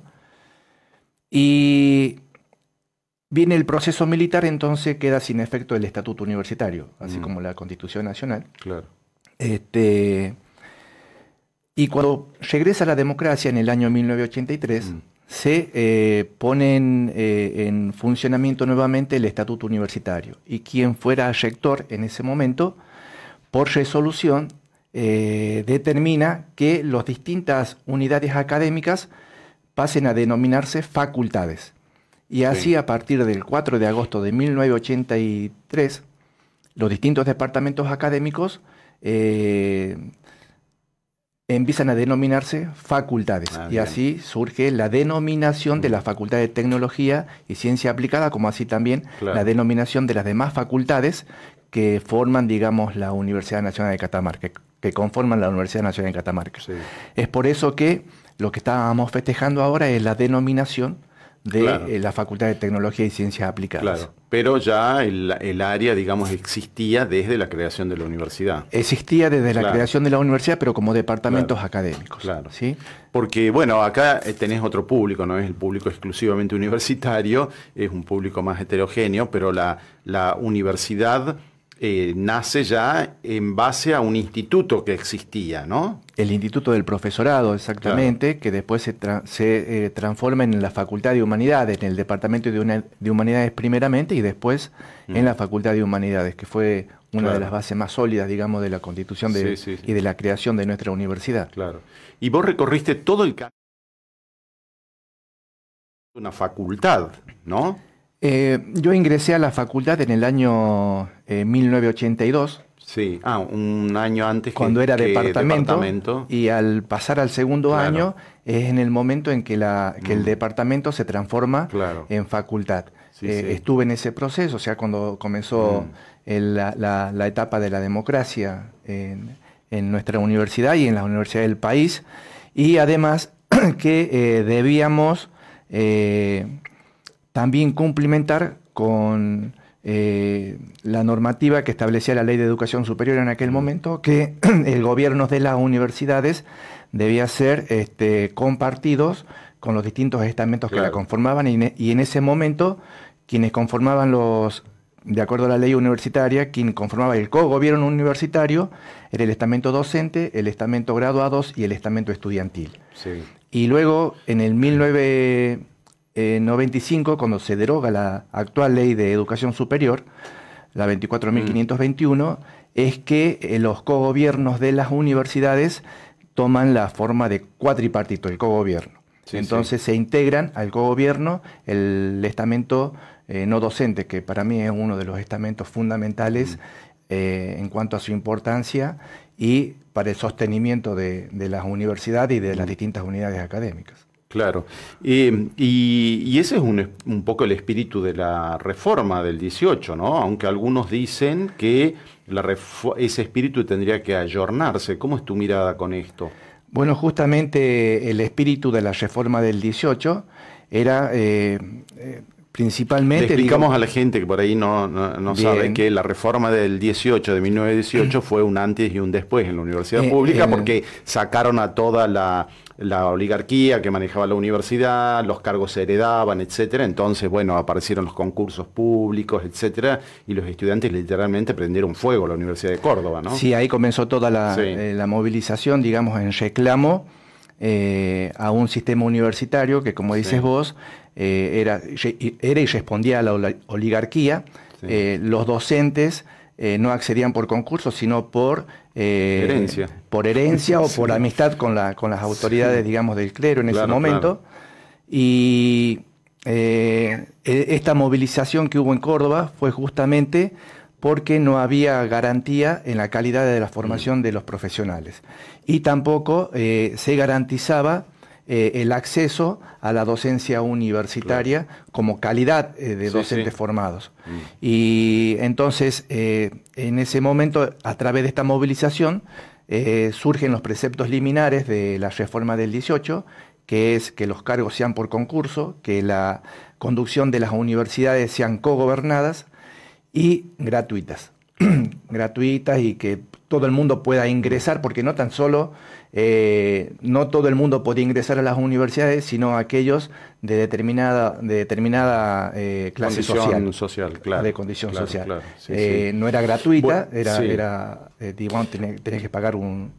Y 1.30 2.22
viene 3.30 3.56
el 3.56 3.66
proceso 3.66 4.06
militar, 4.06 4.46
entonces 4.46 4.96
queda 4.96 5.20
sin 5.20 5.42
efecto 5.42 5.76
el 5.76 5.84
estatuto 5.84 6.24
universitario, 6.24 6.90
así 7.00 7.20
como 7.20 7.42
la 7.42 7.56
Constitución 7.56 8.06
Nacional. 8.06 8.46
Claro. 8.58 8.88
Este, 9.38 10.36
y 11.76 11.88
cuando 11.88 12.32
regresa 12.40 12.86
la 12.86 12.96
democracia 12.96 13.50
en 13.50 13.58
el 13.58 13.68
año 13.70 13.90
1983, 13.90 14.94
se 15.32 15.72
eh, 15.74 16.30
pone 16.40 16.76
eh, 17.16 17.66
en, 17.66 17.94
funcionamiento 17.94 18.66
nuevamente 18.66 19.16
el 19.16 19.24
estatuto 19.24 19.66
universitario. 19.66 20.36
Y 20.46 20.60
quien 20.60 20.94
fuera 20.94 21.32
rector 21.32 21.86
en 21.88 22.04
ese 22.04 22.22
momento, 22.22 22.76
por 23.50 23.70
resolución, 23.74 24.50
eh, 24.92 25.64
determina 25.66 26.48
que 26.56 26.84
las 26.84 27.06
distintas 27.06 27.78
unidades 27.86 28.36
académicas 28.36 29.08
pasen 29.74 30.06
a 30.06 30.14
denominarse 30.14 30.82
facultades. 30.82 31.72
Y 32.30 32.44
así 32.44 32.76
a 32.76 32.86
partir 32.86 33.24
del 33.24 33.46
4 33.46 33.80
de 33.80 33.88
agosto 33.88 34.22
de 34.22 34.34
1983, 34.34 36.04
los 36.76 36.90
distintos 36.90 37.26
departamentos 37.26 37.88
académicos 37.88 38.60
eh, 39.02 39.98
empiezan 41.56 41.90
a 41.90 41.96
denominarse 41.96 42.68
facultades. 42.76 43.50
Ah, 43.58 43.68
y 43.72 43.78
así 43.78 44.20
surge 44.20 44.72
la 44.72 44.90
denominación 44.90 45.82
de 45.82 45.90
la 45.90 46.02
Facultad 46.02 46.38
de 46.38 46.48
Tecnología 46.48 47.28
y 47.48 47.56
Ciencia 47.56 47.92
Aplicada, 47.92 48.30
como 48.30 48.48
así 48.48 48.66
también 48.66 49.04
la 49.22 49.44
denominación 49.44 50.08
de 50.08 50.14
las 50.14 50.26
demás 50.26 50.54
facultades 50.54 51.26
que 51.70 52.02
forman, 52.06 52.48
digamos, 52.48 52.96
la 52.96 53.14
Universidad 53.14 53.62
Nacional 53.62 53.94
de 53.94 53.98
Catamarca, 53.98 54.52
que 54.82 54.94
conforman 54.94 55.40
la 55.40 55.50
Universidad 55.50 55.84
Nacional 55.84 56.12
de 56.12 56.18
Catamarca. 56.18 56.62
Es 57.16 57.28
por 57.28 57.48
eso 57.48 57.76
que 57.76 58.04
lo 58.38 58.52
que 58.52 58.60
estábamos 58.60 59.12
festejando 59.12 59.64
ahora 59.64 59.90
es 59.90 60.02
la 60.02 60.16
denominación 60.16 60.98
de 61.44 61.96
eh, 61.96 62.00
la 62.00 62.12
Facultad 62.12 62.48
de 62.48 62.56
Tecnología 62.56 63.06
y 63.06 63.10
Ciencias 63.10 63.50
Aplicadas. 63.50 64.00
Claro, 64.00 64.14
pero 64.30 64.58
ya 64.58 65.04
el, 65.04 65.62
área, 65.62 65.96
digamos, 65.96 66.32
existía 66.32 67.06
desde 67.06 67.38
la 67.38 67.50
creación 67.50 67.90
de 67.90 67.98
la 67.98 68.06
universidad. 68.06 68.66
Existía 68.72 69.30
desde 69.30 69.54
la 69.54 69.72
creación 69.72 70.04
de 70.04 70.12
la 70.12 70.20
universidad, 70.20 70.60
pero 70.60 70.74
como 70.74 70.94
departamentos 70.94 71.60
académicos. 71.64 72.22
Claro. 72.22 72.52
¿sí? 72.52 72.78
Porque, 73.12 73.50
bueno, 73.50 73.82
acá 73.82 74.22
eh, 74.24 74.34
tenés 74.34 74.62
otro 74.62 74.86
público, 74.86 75.26
no 75.26 75.40
es 75.40 75.48
el 75.48 75.56
público 75.56 75.90
exclusivamente 75.90 76.56
universitario, 76.62 77.50
es 77.76 77.90
un 77.90 78.04
público 78.04 78.44
más 78.44 78.62
heterogéneo, 78.62 79.32
pero 79.32 79.52
la, 79.52 79.80
la 80.06 80.36
universidad 80.36 81.38
eh, 81.84 82.14
nace 82.16 82.64
ya 82.64 83.16
en 83.24 83.56
base 83.56 83.96
a 83.96 84.02
un 84.02 84.16
instituto 84.16 84.86
que 84.86 84.94
existía, 84.94 85.66
¿no? 85.66 86.00
El 86.16 86.32
Instituto 86.32 86.74
del 86.74 86.86
Profesorado, 86.86 87.56
exactamente, 87.56 88.38
que 88.38 88.52
después 88.52 88.84
se, 88.84 88.96
se 89.24 89.86
eh, 89.86 89.90
transforma 89.90 90.44
en 90.44 90.62
la 90.62 90.70
Facultad 90.70 91.14
de 91.14 91.24
Humanidades, 91.24 91.80
en 91.82 91.90
el 91.90 91.96
Departamento 91.96 92.52
de, 92.52 92.84
de 93.00 93.10
Humanidades 93.10 93.52
primeramente 93.52 94.14
y 94.14 94.22
después 94.22 94.72
mm. 95.08 95.16
en 95.16 95.26
la 95.26 95.34
Facultad 95.34 95.74
de 95.74 95.82
Humanidades, 95.82 96.36
que 96.36 96.46
fue 96.46 96.88
una 97.14 97.34
de 97.34 97.40
las 97.40 97.50
bases 97.50 97.76
más 97.76 97.92
sólidas, 97.92 98.28
digamos, 98.28 98.62
de 98.62 98.70
la 98.70 98.78
constitución 98.78 99.34
y 99.36 99.94
de 99.94 100.02
la 100.04 100.16
creación 100.16 100.58
de 100.58 100.68
nuestra 100.68 100.92
universidad. 100.92 101.50
Claro. 101.50 101.82
Y 102.20 102.30
vos 102.30 102.46
recorriste 102.46 102.94
todo 102.94 103.24
el 103.24 103.34
camino 103.34 103.50
una 106.14 106.32
facultad, 106.32 107.12
¿no? 107.46 107.80
Eh, 108.24 108.60
yo 108.76 108.94
ingresé 108.94 109.34
a 109.34 109.40
la 109.40 109.50
facultad 109.50 110.00
en 110.02 110.12
el 110.12 110.24
año 110.24 111.10
1982. 111.28 112.62
Eh, 112.62 112.74
sí, 112.78 113.20
ah, 113.24 113.40
un 113.40 113.98
año 113.98 114.28
antes 114.28 114.54
cuando 114.54 114.82
era 114.82 114.96
departamento, 114.96 116.28
Y 116.30 116.50
al 116.50 116.84
pasar 116.84 117.20
al 117.20 117.32
segundo 117.32 117.76
año 117.76 118.16
es 118.46 118.70
en 118.70 118.78
el 118.78 118.92
momento 118.92 119.32
en 119.32 119.42
que, 119.42 119.58
la, 119.58 119.96
que 120.04 120.14
el 120.14 120.20
mm. 120.20 120.26
departamento 120.26 120.92
se 120.92 121.04
transforma 121.04 121.68
en 122.10 122.28
facultad. 122.28 122.86
Eh, 123.24 123.54
estuve 123.54 123.84
en 123.84 123.92
ese 123.92 124.12
proceso, 124.12 124.56
o 124.56 124.60
sea, 124.60 124.78
cuando 124.78 125.18
comenzó 125.20 125.86
mm. 126.28 126.32
la, 126.32 127.28
etapa 127.28 127.60
de 127.60 127.72
la 127.72 127.80
democracia 127.80 128.70
en, 128.86 129.36
nuestra 129.92 130.20
universidad 130.20 130.76
y 130.76 130.88
en 130.88 130.94
la 130.94 131.04
universidad 131.04 131.42
del 131.42 131.58
país. 131.58 132.04
Y 132.54 132.78
además 132.78 133.34
que 133.80 134.44
debíamos 134.46 135.30
también 137.34 137.72
cumplimentar 137.72 138.58
con 138.74 139.54
eh, 139.84 140.60
la 140.84 141.04
normativa 141.04 141.64
que 141.64 141.72
establecía 141.72 142.14
la 142.14 142.24
ley 142.24 142.38
de 142.38 142.44
educación 142.44 142.86
superior 142.86 143.18
en 143.18 143.30
aquel 143.30 143.52
momento, 143.52 144.02
que 144.02 144.36
el 144.66 144.84
gobierno 144.84 145.28
de 145.28 145.40
las 145.40 145.56
universidades 145.56 146.46
debía 146.92 147.28
ser 147.28 147.66
este, 147.70 148.32
compartidos 148.34 149.26
con 149.60 149.76
los 149.76 149.84
distintos 149.84 150.24
estamentos 150.24 150.70
que 150.72 150.80
la 150.80 150.92
conformaban. 150.92 151.48
Y, 151.48 151.92
en 151.92 152.00
ese 152.00 152.22
momento 152.22 152.80
quienes 153.26 153.52
conformaban 153.52 154.12
los 154.12 154.64
de 155.04 155.22
acuerdo 155.22 155.46
a 155.46 155.50
la 155.50 155.58
ley 155.58 155.74
universitaria, 155.74 156.52
quien 156.52 156.74
conformaba 156.74 157.18
el 157.18 157.30
cogobierno 157.30 157.88
universitario 157.88 158.70
era 159.12 159.24
el 159.24 159.30
estamento 159.32 159.72
docente, 159.72 160.32
el 160.38 160.48
estamento 160.48 160.94
graduados 160.94 161.54
y 161.56 161.64
el 161.64 161.72
estamento 161.72 162.12
estudiantil. 162.12 162.78
Y 163.50 163.68
luego, 163.68 164.16
en 164.28 164.42
el 164.42 164.54
1995, 166.16 167.18
cuando 167.18 167.40
se 167.40 167.56
deroga 167.56 167.92
la 167.92 168.26
actual 168.32 168.76
ley 168.76 168.94
de 168.96 169.12
educación 169.12 169.54
superior, 169.54 170.04
la 170.74 170.88
24.521, 170.88 172.38
es 172.76 173.00
que 173.00 173.40
eh, 173.42 173.60
los 173.60 173.82
cogobiernos 173.84 174.60
de 174.60 174.72
las 174.72 174.92
universidades 174.92 175.84
toman 176.34 176.74
la 176.74 176.90
forma 176.90 177.30
de 177.30 177.42
cuatripartito, 177.42 178.30
el 178.30 178.38
cogobierno. 178.38 179.02
Entonces 179.32 179.82
se 179.82 179.96
integran 179.96 180.52
al 180.56 180.72
cogobierno 180.72 181.42
el 181.66 182.22
estamento 182.26 182.94
eh, 183.28 183.46
no 183.46 183.62
docente, 183.62 184.06
que 184.06 184.22
para 184.22 184.44
mí 184.44 184.62
es 184.62 184.72
uno 184.72 184.98
de 184.98 185.06
los 185.06 185.18
estamentos 185.18 185.70
fundamentales 185.70 186.60
eh, 187.10 187.56
en 187.60 187.70
cuanto 187.70 187.96
a 187.96 188.00
su 188.00 188.12
importancia 188.12 188.98
y 189.38 189.76
para 189.94 190.10
el 190.10 190.16
sostenimiento 190.16 190.96
de, 190.96 191.30
las 191.32 191.64
universidades 191.66 192.38
y 192.38 192.40
de 192.40 192.56
las 192.56 192.68
distintas 192.68 193.04
unidades 193.04 193.40
académicas. 193.40 194.06
Claro. 194.32 194.66
y, 195.04 196.40
ese 196.40 196.56
es 196.56 196.62
un, 196.62 196.90
un, 197.06 197.24
poco 197.24 197.44
el 197.44 197.52
espíritu 197.52 198.02
de 198.02 198.14
la 198.14 198.58
reforma 198.58 199.22
del 199.22 199.38
18, 199.38 199.96
¿no? 199.96 200.18
Aunque 200.18 200.48
algunos 200.48 200.90
dicen 200.90 201.52
que 201.58 201.96
la 202.28 202.58
ese 202.98 203.22
espíritu 203.22 203.66
tendría 203.66 204.02
que 204.02 204.16
ayornarse. 204.16 204.98
¿Cómo 204.98 205.18
es 205.18 205.26
tu 205.26 205.36
mirada 205.36 205.78
con 205.78 205.94
esto? 205.94 206.32
Bueno, 206.72 206.96
justamente 206.96 208.10
el 208.10 208.22
espíritu 208.22 208.72
de 208.72 208.82
la 208.82 208.94
reforma 208.94 209.42
del 209.42 209.60
18 209.60 210.24
era 210.72 211.10
eh, 211.14 211.60
eh, 211.98 212.22
principalmente... 212.52 213.28
Le 213.28 213.34
explicamos 213.34 213.74
a 213.74 213.78
la 213.78 213.88
gente 213.88 214.20
que 214.20 214.26
por 214.26 214.40
ahí 214.40 214.56
no, 214.56 214.88
no, 214.88 215.36
sabe 215.36 215.74
que 215.74 215.90
la 215.92 216.04
reforma 216.04 216.52
del 216.52 216.80
18, 216.80 217.34
de 217.34 217.42
1918, 217.42 218.22
fue 218.22 218.44
un 218.44 218.58
antes 218.58 218.94
y 218.94 219.00
un 219.00 219.12
después 219.12 219.48
en 219.48 219.58
la 219.58 219.62
universidad 219.62 220.04
eh, 220.04 220.10
pública 220.10 220.48
porque 220.48 220.84
sacaron 221.04 221.60
a 221.60 221.74
toda 221.76 222.08
la 222.08 222.48
la 222.82 223.08
oligarquía 223.08 223.82
que 223.82 223.92
manejaba 223.92 224.28
la 224.28 224.36
universidad, 224.36 225.24
los 225.26 225.42
cargos 225.42 225.72
se 225.72 225.84
heredaban, 225.84 226.42
etcétera. 226.42 226.84
Entonces, 226.84 227.30
bueno, 227.30 227.58
aparecieron 227.58 228.06
los 228.06 228.14
concursos 228.14 228.68
públicos, 228.68 229.44
etcétera, 229.46 230.00
y 230.28 230.34
los 230.34 230.46
estudiantes 230.48 230.92
literalmente 230.92 231.54
prendieron 231.54 231.96
fuego 231.96 232.26
a 232.26 232.30
la 232.30 232.34
Universidad 232.36 232.72
de 232.72 232.80
Córdoba, 232.80 233.22
¿no? 233.22 233.36
Sí, 233.36 233.54
ahí 233.54 233.68
comenzó 233.68 234.08
toda 234.08 234.30
la, 234.30 234.56
eh, 234.58 235.02
movilización, 235.08 235.82
digamos, 235.82 236.20
en 236.20 236.32
reclamo 236.32 237.06
eh, 237.60 238.32
a 238.38 238.52
un 238.52 238.68
sistema 238.68 239.06
universitario 239.06 239.84
que, 239.84 239.94
como 239.94 240.16
dices 240.16 240.42
vos, 240.42 240.76
eh, 241.16 241.60
era, 241.62 241.82
era 242.42 242.60
y 242.60 242.66
respondía 242.66 243.20
a 243.20 243.22
la 243.22 243.56
oligarquía. 243.68 244.44
los 244.82 245.46
docentes 245.46 246.26
no 246.58 246.92
accedían 246.92 247.34
por 247.34 247.48
concursos, 247.48 247.96
sino 247.96 248.30
por 248.30 248.68
eh, 248.94 249.42
herencia. 249.46 249.90
por 250.10 250.28
herencia 250.28 250.82
o 250.82 250.88
por 250.96 251.12
amistad 251.12 251.54
con, 251.54 251.76
la, 251.76 251.96
con 251.96 252.12
las 252.12 252.22
autoridades, 252.22 252.84
digamos, 252.86 253.16
del 253.16 253.34
clero 253.34 253.62
en 253.62 253.70
ese 253.70 253.88
momento. 253.88 254.42
Y 255.10 256.02
eh, 256.46 257.28
e, 257.44 257.66
esta 257.70 257.94
movilización 257.94 258.68
que 258.68 258.80
hubo 258.80 258.94
en 258.94 259.00
Córdoba 259.00 259.52
fue 259.58 259.72
justamente 259.72 260.54
porque 261.00 261.40
no 261.40 261.58
había 261.58 262.06
garantía 262.06 262.82
en 262.86 262.98
la 262.98 263.10
calidad 263.10 263.46
de 263.46 263.60
la 263.60 263.68
formación 263.68 264.20
mm. 264.20 264.24
de 264.24 264.32
los 264.34 264.44
profesionales. 264.44 265.22
Y 265.66 265.80
tampoco 265.80 266.52
eh, 266.54 266.94
se 266.98 267.16
garantizaba 267.16 268.06
el 268.52 268.92
acceso 268.92 269.62
a 269.80 269.94
la 269.94 270.04
docencia 270.04 270.62
universitaria 270.62 271.68
como 271.92 272.20
calidad 272.20 272.76
de 272.76 273.10
docentes 273.10 273.54
formados. 273.54 274.12
Mm. 274.26 274.40
Y 274.60 275.36
entonces, 275.40 276.06
en 276.10 277.00
ese 277.00 277.22
momento, 277.22 277.74
a 277.84 277.96
través 277.96 278.24
de 278.24 278.30
esta 278.30 278.44
movilización, 278.44 279.24
eh, 279.74 280.12
surgen 280.14 280.52
los 280.52 280.60
preceptos 280.60 281.10
liminares 281.10 281.66
de 281.66 281.98
la 281.98 282.10
reforma 282.10 282.58
del 282.58 282.74
18, 282.74 283.26
que 283.66 283.96
es 283.96 284.12
que 284.12 284.28
los 284.28 284.44
cargos 284.44 284.76
sean 284.76 284.94
por 284.94 285.08
concurso, 285.08 285.78
que 285.82 286.02
la 286.02 286.44
conducción 286.78 287.32
de 287.32 287.40
las 287.40 287.54
universidades 287.54 288.34
sean 288.34 288.58
cogobernadas 288.58 289.46
y 290.12 290.48
gratuitas. 290.58 291.32
gratuitas 292.10 292.80
y 292.80 292.96
que 292.96 293.20
todo 293.48 293.66
el 293.66 293.72
mundo 293.72 294.02
pueda 294.02 294.28
ingresar, 294.28 294.82
porque 294.82 295.04
no 295.04 295.14
tan 295.14 295.32
solo, 295.32 295.74
eh, 296.14 296.94
no 297.02 297.28
todo 297.28 297.48
el 297.48 297.56
mundo 297.56 297.84
podía 297.84 298.04
ingresar 298.04 298.40
a 298.40 298.42
las 298.42 298.58
universidades, 298.58 299.26
sino 299.26 299.58
aquellos 299.58 300.10
de 300.42 300.56
determinada, 300.56 301.38
de 301.42 301.56
determinada 301.56 302.52
eh, 302.56 302.92
clase 302.96 303.24
social. 303.24 303.74
social 303.74 304.20
claro, 304.20 304.44
de 304.44 304.54
condición 304.54 304.94
social. 304.94 305.42
Eh, 305.68 306.12
no 306.16 306.28
era 306.28 306.42
gratuita, 306.42 307.10
era, 307.12 307.44
era 307.44 308.12
digamos, 308.38 308.70
tenés 308.70 309.22
que 309.22 309.30
pagar 309.30 309.56
un, 309.56 309.92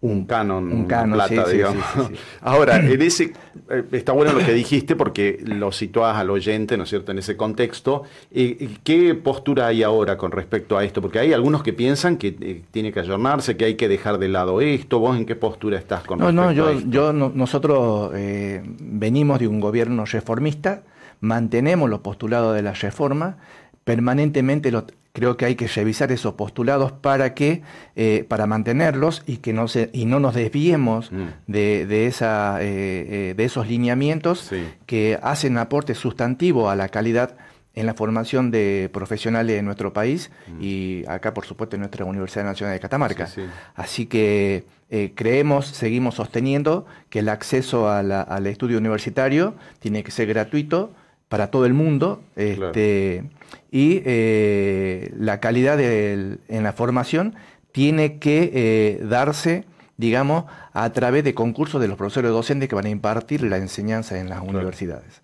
un 0.00 0.26
canon, 0.26 0.72
un 0.72 0.84
canon 0.84 1.14
plata, 1.14 1.48
digamos. 1.48 1.84
Ahora, 2.40 2.76
en 2.76 3.00
ese, 3.02 3.32
eh, 3.70 3.84
está 3.92 4.12
bueno 4.12 4.32
lo 4.32 4.44
que 4.44 4.52
dijiste 4.52 4.94
porque 4.96 5.42
lo 5.44 5.72
situás 5.72 6.16
al 6.16 6.30
oyente, 6.30 6.76
¿no 6.76 6.84
es 6.84 6.90
cierto?, 6.90 7.12
en 7.12 7.18
ese 7.18 7.36
contexto. 7.36 8.02
Eh, 8.30 8.76
¿Qué 8.84 9.14
postura 9.14 9.68
hay 9.68 9.82
ahora 9.82 10.16
con 10.16 10.32
respecto 10.32 10.76
a 10.76 10.84
esto? 10.84 11.00
Porque 11.00 11.18
hay 11.18 11.32
algunos 11.32 11.62
que 11.62 11.72
piensan 11.72 12.16
que 12.16 12.36
eh, 12.40 12.62
tiene 12.70 12.92
que 12.92 13.00
ayornarse, 13.00 13.56
que 13.56 13.64
hay 13.64 13.74
que 13.74 13.88
dejar 13.88 14.18
de 14.18 14.28
lado 14.28 14.60
esto. 14.60 14.98
¿Vos 14.98 15.16
en 15.16 15.26
qué 15.26 15.36
postura 15.36 15.78
estás 15.78 16.02
con 16.04 16.18
no, 16.18 16.26
respecto 16.26 16.44
no, 16.44 16.52
yo, 16.52 16.66
a 16.66 16.72
esto? 16.72 16.90
Yo, 16.90 17.12
nosotros 17.12 18.10
venimos 18.12 19.38
de 19.38 19.48
un 19.48 19.60
gobierno 19.60 20.04
reformista, 20.04 20.82
mantenemos 21.20 21.88
los 21.88 22.00
postulados 22.00 22.54
de 22.54 22.62
la 22.62 22.72
reforma, 22.72 23.38
permanentemente 23.86 24.72
los 24.72 24.84
creo 25.12 25.36
que 25.36 25.44
hay 25.44 25.54
que 25.54 25.68
revisar 25.68 26.10
esos 26.10 26.34
postulados 26.34 26.90
para 26.90 27.34
que 27.34 27.62
eh, 27.94 28.26
para 28.28 28.46
mantenerlos 28.46 29.22
y 29.26 29.36
que 29.38 29.52
no 29.52 29.68
se 29.68 29.90
y 29.94 30.04
no 30.06 30.18
nos 30.18 30.34
desviemos 30.34 31.10
mm. 31.10 31.26
de, 31.46 32.06
esa 32.06 32.60
eh, 32.60 33.30
eh, 33.30 33.34
de 33.34 33.44
esos 33.44 33.68
lineamientos 33.68 34.50
que 34.86 35.18
hacen 35.22 35.56
aporte 35.56 35.94
sustantivo 35.94 36.68
a 36.68 36.74
la 36.74 36.88
calidad 36.88 37.36
en 37.74 37.86
la 37.86 37.94
formación 37.94 38.50
de 38.50 38.90
profesionales 38.92 39.58
en 39.58 39.64
nuestro 39.64 39.92
país 39.92 40.32
mm. 40.48 40.58
y 40.60 41.04
acá 41.06 41.32
por 41.32 41.46
supuesto 41.46 41.76
en 41.76 41.80
nuestra 41.80 42.04
Universidad 42.04 42.44
Nacional 42.44 42.74
de 42.74 42.80
Catamarca. 42.80 43.28
Así 43.76 44.06
que 44.06 44.64
creemos, 45.14 45.66
seguimos 45.68 46.16
sosteniendo 46.16 46.86
que 47.08 47.20
el 47.20 47.28
acceso 47.28 47.88
al 47.88 48.46
estudio 48.48 48.78
universitario 48.78 49.54
tiene 49.78 50.02
que 50.02 50.10
ser 50.10 50.26
gratuito 50.26 50.90
para 51.28 51.50
todo 51.50 51.66
el 51.66 51.74
mundo. 51.74 52.22
Este, 52.36 53.24
y 53.70 54.02
eh, 54.04 55.12
la 55.18 55.40
calidad 55.40 55.78
en 55.80 56.62
la 56.62 56.72
formación 56.72 57.34
tiene 57.72 58.18
que 58.18 58.50
eh, 58.54 59.04
darse, 59.04 59.64
digamos, 59.96 60.44
a 60.72 60.90
través 60.90 61.24
de 61.24 61.34
concursos 61.34 61.80
de 61.80 61.88
los 61.88 61.98
profesores 61.98 62.30
docentes 62.30 62.68
que 62.68 62.74
van 62.74 62.86
a 62.86 62.90
impartir 62.90 63.42
la 63.42 63.58
enseñanza 63.58 64.18
en 64.18 64.28
las 64.28 64.40
universidades. 64.40 65.22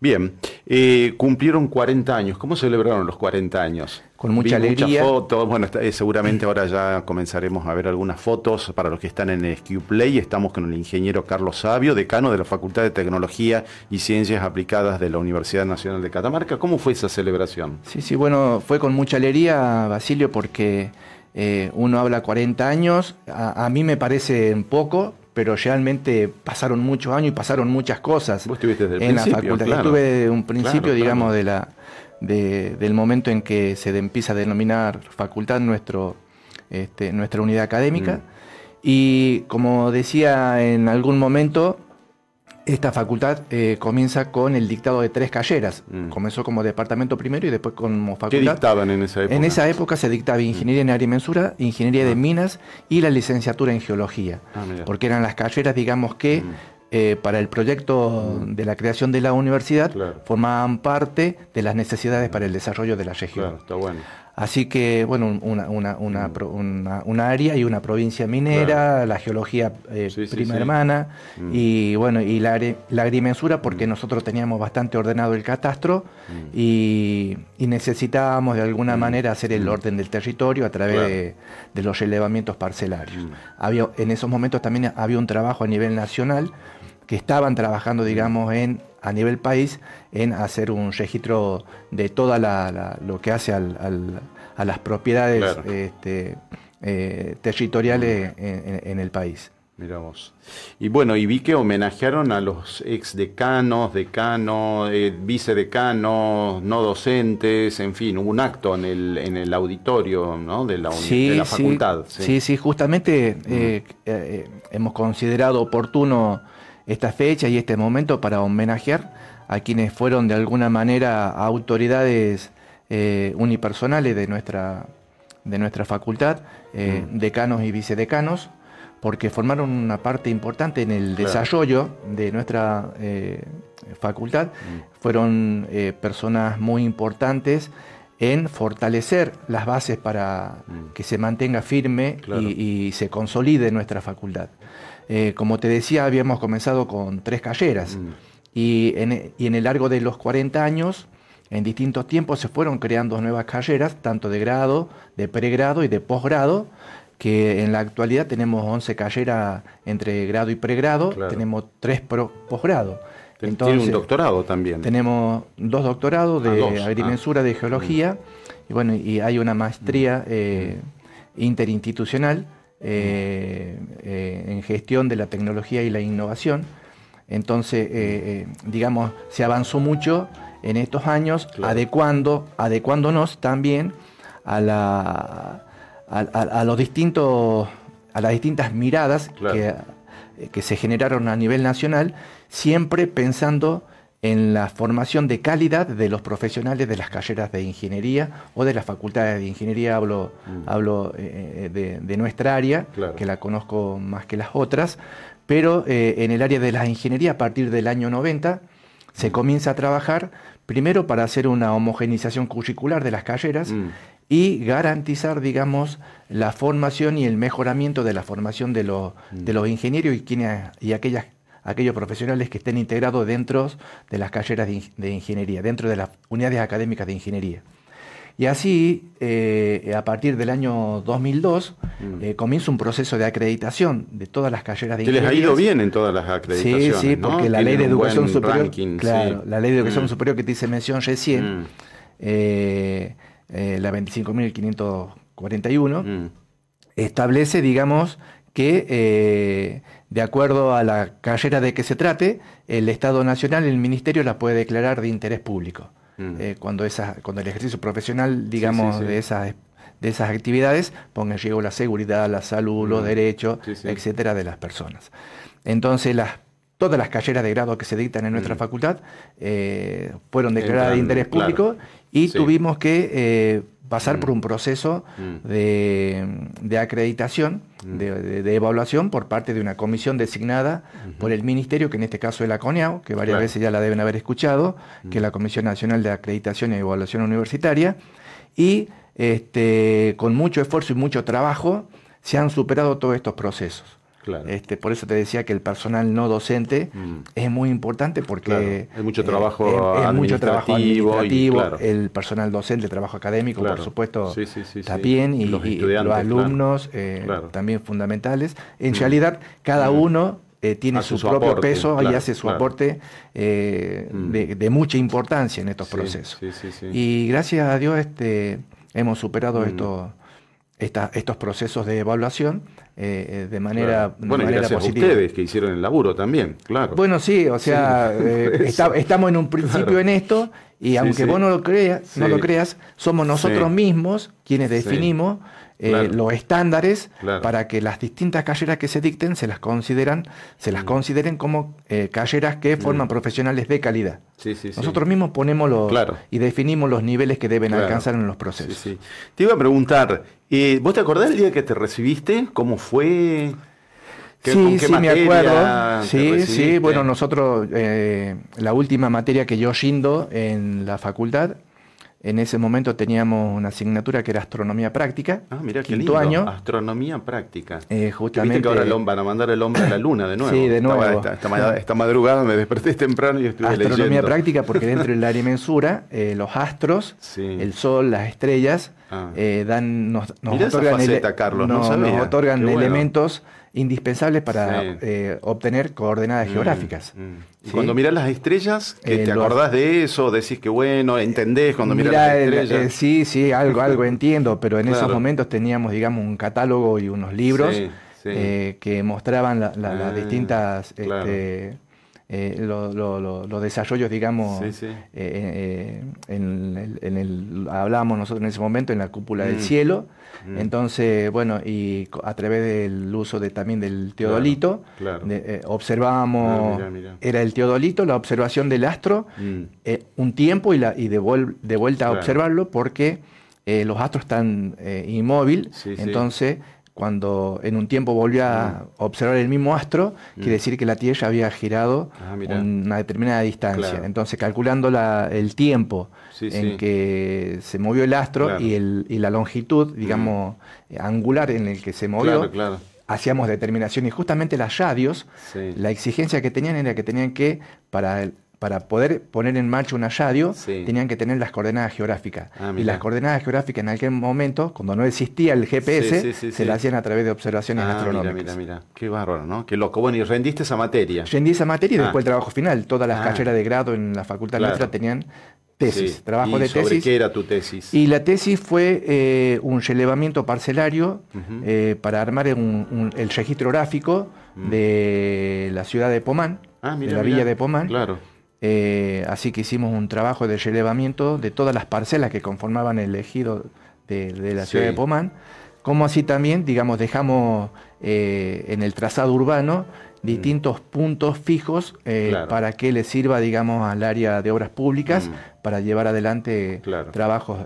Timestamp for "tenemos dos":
164.82-165.84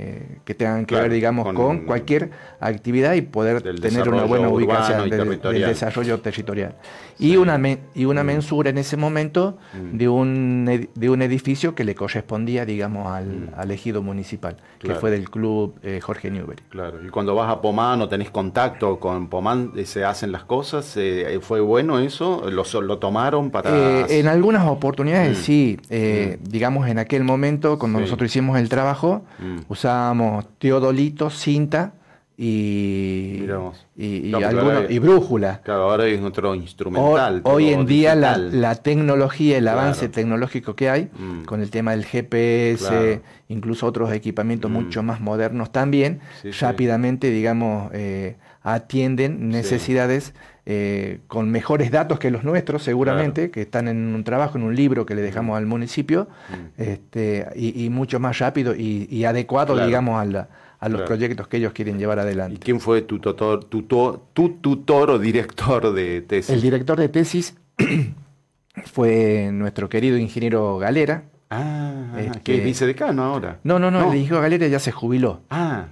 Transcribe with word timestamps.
eh, 0.00 0.38
que 0.44 0.54
tengan 0.54 0.80
que 0.86 0.94
Claro, 0.94 1.04
ver, 1.04 1.12
digamos, 1.12 1.44
con- 1.44 1.56
con, 1.56 1.78
cualquier 1.80 2.30
actividad 2.60 3.14
y 3.14 3.22
poder 3.22 3.62
tener 3.80 4.08
una 4.08 4.22
buena 4.24 4.48
ubicación 4.48 5.10
del 5.10 5.40
desarrollo 5.40 6.20
territorial. 6.20 6.76
Y 7.18 7.36
una, 7.36 7.58
me- 7.58 7.78
y 7.96 8.04
una 8.04 8.22
Mm. 8.22 8.26
mensura 8.26 8.70
en 8.70 8.78
ese 8.78 8.96
momento 8.96 9.58
Mm. 9.74 9.96
de, 9.98 10.08
un, 10.08 10.88
de 10.94 11.10
un 11.10 11.20
edificio 11.22 11.74
que 11.74 11.82
le 11.82 11.96
correspondía, 11.96 12.64
digamos, 12.64 13.08
al, 13.08 13.26
Mm. 13.26 13.50
al 13.56 13.70
ejido 13.72 14.00
municipal, 14.02 14.56
Claro. 14.78 14.94
que 14.94 15.00
fue 15.00 15.10
del 15.10 15.28
club 15.28 15.74
eh, 15.82 15.98
Jorge 16.00 16.30
Newbery. 16.30 16.62
Claro, 16.68 17.04
y 17.04 17.08
cuando 17.08 17.34
vas 17.34 17.50
a 17.50 17.60
Pomán 17.60 18.00
o 18.00 18.08
tenés 18.08 18.30
contacto 18.30 19.00
con 19.00 19.28
Pomán, 19.28 19.72
eh, 19.76 19.84
¿se 19.84 20.04
hacen 20.04 20.30
las 20.30 20.44
cosas? 20.44 20.94
Eh, 20.96 21.40
¿Fue 21.42 21.58
bueno 21.60 21.98
eso? 21.98 22.48
¿Lo, 22.48 22.62
lo 22.82 22.98
tomaron 22.98 23.50
para...? 23.50 24.06
En 24.08 24.28
algunas 24.28 24.64
oportunidades 24.68 25.38
Mm. 25.38 25.42
sí, 25.42 25.78
digamos 26.40 26.86
en 26.88 26.98
aquel 26.98 27.24
momento 27.24 27.78
cuando 27.80 27.98
Sí. 27.98 28.04
nosotros 28.04 28.30
hicimos 28.30 28.58
el 28.60 28.68
trabajo, 28.68 29.22
Mm. 29.40 29.58
Usábamos 29.92 30.44
teodolito, 30.58 31.30
cinta 31.30 31.92
y, 32.36 33.40
y, 33.96 34.06
y 34.06 34.30
No, 34.30 34.38
porque 34.38 34.44
alguno- 34.44 34.70
ahora- 34.72 34.92
y 34.92 34.98
brújula. 35.00 35.60
Claro, 35.64 35.90
ahora 35.90 36.06
es 36.06 36.20
otro 36.22 36.54
instrumental. 36.54 37.40
hoy 37.44 37.70
en 37.70 37.84
día 37.86 38.14
la, 38.14 38.36
la 38.36 38.76
tecnología, 38.76 39.56
el 39.58 39.64
Claro. 39.64 39.80
avance 39.80 40.08
tecnológico 40.08 40.76
que 40.76 40.88
hay, 40.90 41.08
Mm. 41.18 41.44
con 41.46 41.62
el 41.62 41.70
tema 41.70 41.92
del 41.92 42.04
GPS, 42.04 42.86
Claro. 42.88 43.20
incluso 43.48 43.86
otros 43.86 44.12
equipamientos 44.12 44.70
Mm. 44.70 44.74
mucho 44.74 45.02
más 45.02 45.20
modernos 45.20 45.72
también, 45.72 46.20
Sí, 46.42 46.52
sí. 46.52 46.58
rápidamente, 46.60 47.30
digamos, 47.30 47.90
eh, 47.94 48.36
atienden 48.62 49.48
necesidades 49.48 50.34
eh, 50.70 51.20
con 51.28 51.50
mejores 51.50 51.90
datos 51.90 52.18
que 52.18 52.30
los 52.30 52.44
nuestros, 52.44 52.82
seguramente, 52.82 53.50
que 53.50 53.62
están 53.62 53.88
en 53.88 54.14
un 54.14 54.22
trabajo, 54.22 54.58
en 54.58 54.64
un 54.64 54.76
libro 54.76 55.06
que 55.06 55.14
le 55.14 55.22
dejamos 55.22 55.56
al 55.56 55.64
municipio, 55.64 56.28
Mm. 56.50 56.80
este, 56.82 57.46
y, 57.56 57.84
y 57.86 57.88
mucho 57.88 58.20
más 58.20 58.38
rápido 58.38 58.74
y, 58.76 59.08
y 59.10 59.24
adecuado, 59.24 59.72
Claro. 59.72 59.86
digamos, 59.86 60.20
a, 60.20 60.26
la- 60.26 60.48
a 60.78 60.88
los 60.90 60.98
Claro. 60.98 61.06
proyectos 61.06 61.48
que 61.48 61.56
ellos 61.56 61.72
quieren 61.72 61.98
llevar 61.98 62.18
¿Y 62.18 62.20
adelante. 62.20 62.60
quién 62.62 62.80
fue 62.80 63.00
tu 63.00 63.18
tutor, 63.18 63.64
tutor, 63.64 64.20
tu 64.34 64.56
tutor 64.60 65.10
o 65.10 65.18
director 65.18 65.92
de 65.94 66.20
tesis? 66.20 66.54
El 66.54 66.60
director 66.60 66.98
de 66.98 67.08
tesis 67.08 67.56
fue 68.84 69.50
nuestro 69.52 69.88
querido 69.88 70.16
ingeniero 70.18 70.78
Galera. 70.78 71.24
Ah, 71.50 72.12
Este- 72.18 72.40
que 72.40 72.58
es 72.58 72.64
vicedecano 72.64 73.22
ahora. 73.24 73.58
No, 73.64 73.78
no, 73.78 73.90
no, 73.90 74.00
No. 74.02 74.12
el 74.12 74.18
ingeniero 74.18 74.42
Galera 74.42 74.66
ya 74.66 74.78
se 74.78 74.92
jubiló. 74.92 75.40
Ah, 75.50 75.86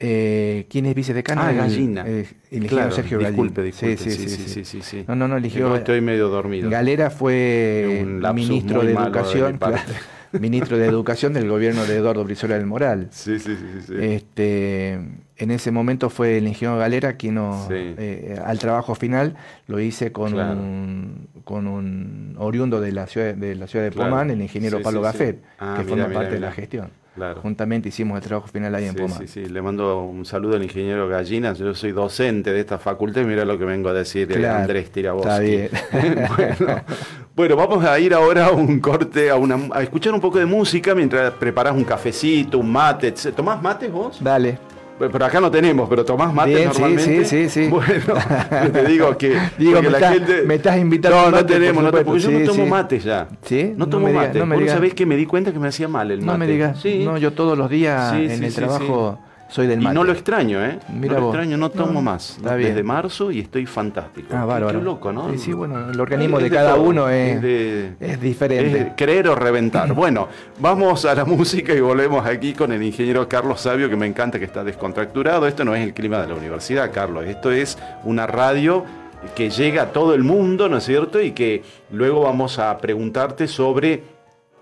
Eh, 0.00 0.66
¿Quién 0.70 0.86
es 0.86 0.94
vicedecano? 0.94 1.42
ah, 1.42 1.52
Gallina. 1.52 2.04
eh, 2.06 2.26
el 2.52 2.66
Claro, 2.68 2.92
Sergio 2.92 3.18
disculpe, 3.18 3.62
disculpe. 3.64 3.96
Sí, 3.96 4.10
sí, 4.10 4.28
sí. 4.28 4.28
sí. 4.48 4.64
sí, 4.64 4.82
sí. 4.82 5.04
No, 5.08 5.16
no, 5.16 5.26
no, 5.26 5.36
eligió. 5.36 5.68
No, 5.68 5.76
estoy 5.76 6.00
medio 6.00 6.28
dormido. 6.28 6.70
Galera 6.70 7.10
fue 7.10 8.04
ministro 8.34 8.82
de 8.82 8.92
Educación. 8.92 9.58
ministro 10.32 10.78
de 10.78 10.86
Educación 10.86 11.32
del 11.32 11.48
gobierno 11.48 11.84
de 11.84 11.96
Eduardo 11.96 12.22
Brizuela 12.22 12.56
del 12.56 12.66
Moral. 12.66 13.08
Sí, 13.12 13.40
sí, 13.40 13.56
sí, 13.56 13.80
sí. 13.88 13.94
Este, 13.98 14.92
en 15.36 15.50
ese 15.50 15.72
momento 15.72 16.10
fue 16.10 16.38
el 16.38 16.46
ingeniero 16.46 16.78
Galera 16.78 17.14
quien 17.16 17.34
nos, 17.34 17.66
Sí. 17.66 17.74
eh, 17.74 18.38
al 18.44 18.58
trabajo 18.60 18.94
final 18.94 19.36
lo 19.66 19.80
hice 19.80 20.12
con, 20.12 20.30
Claro. 20.32 20.52
un, 20.60 21.28
con 21.42 21.66
un 21.66 22.36
oriundo 22.38 22.80
de 22.80 22.92
la 22.92 23.06
ciudad 23.08 23.34
de, 23.34 23.54
la 23.56 23.66
ciudad 23.66 23.84
de 23.86 23.90
Claro. 23.90 24.10
Pomán, 24.10 24.30
el 24.30 24.42
ingeniero 24.42 24.78
Sí, 24.78 24.84
Pablo. 24.84 25.00
Gafet, 25.00 25.42
Ah, 25.58 25.74
que 25.76 25.82
mira, 25.82 25.88
forma 25.88 26.06
mira, 26.08 26.20
parte 26.20 26.34
de 26.34 26.40
la 26.40 26.52
gestión. 26.52 26.90
Claro. 27.18 27.40
Juntamente 27.42 27.88
hicimos 27.88 28.16
el 28.16 28.24
trabajo 28.24 28.48
final 28.48 28.74
ahí 28.74 28.86
en 28.86 28.96
Sí, 28.96 29.04
sí, 29.18 29.26
sí. 29.26 29.44
Le 29.46 29.60
mando 29.60 30.02
un 30.02 30.24
saludo 30.24 30.56
al 30.56 30.62
ingeniero 30.62 31.08
Gallinas. 31.08 31.58
Yo 31.58 31.74
soy 31.74 31.92
docente 31.92 32.52
de 32.52 32.60
esta 32.60 32.78
facultad 32.78 33.20
y 33.22 33.24
mira 33.24 33.44
lo 33.44 33.58
que 33.58 33.64
vengo 33.64 33.88
a 33.88 33.92
decir 33.92 34.26
de 34.28 34.36
Claro, 34.36 34.60
Andrés 34.60 34.90
Tiraboschi. 34.90 35.28
está 35.28 35.38
bien. 35.40 35.70
bueno, 36.36 36.82
bueno, 37.34 37.56
vamos 37.56 37.84
a 37.84 37.98
ir 37.98 38.14
ahora 38.14 38.46
a 38.46 38.50
un 38.52 38.78
corte, 38.80 39.30
a, 39.30 39.36
una, 39.36 39.58
a 39.72 39.82
escuchar 39.82 40.14
un 40.14 40.20
poco 40.20 40.38
de 40.38 40.46
música 40.46 40.94
mientras 40.94 41.32
preparás 41.34 41.74
un 41.74 41.84
cafecito, 41.84 42.58
un 42.58 42.70
mate. 42.70 43.08
etc. 43.08 43.34
¿Tomás 43.34 43.60
mates 43.60 43.90
vos? 43.92 44.22
Dale. 44.22 44.58
Pero 44.98 45.24
acá 45.24 45.40
no 45.40 45.50
tenemos, 45.50 45.88
pero 45.88 46.04
tomás 46.04 46.32
mate 46.34 46.50
Bien, 46.54 46.72
sí, 46.72 46.80
normalmente. 46.80 47.24
sí, 47.24 47.48
sí, 47.48 47.64
sí. 47.64 47.68
Bueno, 47.70 48.70
te 48.72 48.84
digo 48.86 49.16
que, 49.16 49.38
Digo, 49.58 49.80
me 49.82 49.90
la 49.90 50.12
gente- 50.12 50.42
me 50.42 50.54
estás 50.56 50.76
invitando 50.78 51.16
No, 51.18 51.24
un 51.26 51.30
no 51.32 51.36
mate, 51.38 51.52
tenemos, 51.54 51.84
por 51.84 51.92
no 51.94 52.04
porque 52.04 52.20
yo 52.20 52.30
no 52.30 52.38
sí, 52.40 52.44
tomo 52.44 52.64
sí. 52.64 52.70
mate 52.70 52.98
ya. 53.00 53.28
¿Sí? 53.42 53.72
No 53.76 53.84
No 53.84 53.88
tomo 53.88 54.08
digas, 54.08 54.26
mate. 54.28 54.38
no 54.38 54.46
me 54.46 54.56
Vos 54.56 54.70
sabés 54.70 54.94
que 54.94 55.06
me 55.06 55.16
di 55.16 55.26
cuenta 55.26 55.52
que 55.52 55.58
me 55.58 55.68
hacía 55.68 55.88
mal 55.88 56.10
el 56.10 56.20
mate. 56.20 56.32
No 56.32 56.38
me 56.38 56.46
digas. 56.46 56.80
Sí. 56.80 57.02
No, 57.04 57.16
yo 57.18 57.32
todos 57.32 57.56
los 57.56 57.70
días 57.70 58.10
Sí, 58.12 58.24
en 58.24 58.38
sí, 58.38 58.44
el 58.44 58.50
sí, 58.50 58.56
trabajo 58.56 59.18
soy 59.48 59.66
del 59.66 59.80
Y 59.80 59.84
mate. 59.84 59.94
no 59.94 60.04
lo 60.04 60.12
extraño, 60.12 60.64
¿eh? 60.64 60.78
Mira 60.92 61.14
no 61.14 61.20
lo 61.20 61.26
extraño, 61.28 61.56
no 61.56 61.70
tomo 61.70 61.92
No, 61.94 62.02
más. 62.02 62.36
está 62.36 62.50
¿no? 62.52 62.56
bien. 62.58 62.68
Desde 62.70 62.82
marzo 62.82 63.30
y 63.30 63.40
estoy 63.40 63.66
fantástico. 63.66 64.28
Ah, 64.32 64.44
bárbaro. 64.44 64.78
Qué 64.78 64.84
loco, 64.84 65.12
¿no? 65.12 65.30
Sí, 65.32 65.38
sí, 65.38 65.52
bueno, 65.52 65.90
el 65.90 65.98
organismo 66.00 66.36
Es 66.38 66.44
de 66.44 66.50
cada 66.50 66.74
uno 66.76 67.08
es, 67.08 67.40
de- 67.42 67.94
es 68.00 68.20
diferente. 68.20 68.78
es 68.80 68.86
creer 68.96 69.28
o 69.28 69.34
reventar. 69.34 69.92
Bueno, 69.94 70.28
vamos 70.60 71.04
a 71.04 71.14
la 71.14 71.24
música 71.24 71.72
y 71.74 71.80
volvemos 71.80 72.24
aquí 72.26 72.52
con 72.52 72.72
el 72.72 72.82
ingeniero 72.82 73.28
Carlos 73.28 73.60
Sabio, 73.62 73.88
que 73.88 73.96
me 73.96 74.06
encanta 74.06 74.38
que 74.38 74.44
está 74.44 74.62
descontracturado. 74.62 75.46
Esto 75.46 75.64
no 75.64 75.74
es 75.74 75.82
el 75.82 75.94
clima 75.94 76.20
de 76.20 76.28
la 76.28 76.34
universidad, 76.34 76.90
Carlos. 76.92 77.24
Esto 77.26 77.50
es 77.50 77.78
una 78.04 78.26
radio 78.26 78.84
que 79.34 79.50
llega 79.50 79.82
a 79.82 79.86
todo 79.92 80.14
el 80.14 80.22
mundo, 80.22 80.68
¿no 80.68 80.76
es 80.76 80.84
cierto? 80.84 81.20
Y 81.20 81.32
que 81.32 81.62
luego 81.90 82.20
vamos 82.22 82.58
a 82.58 82.76
preguntarte 82.78 83.48
sobre 83.48 84.17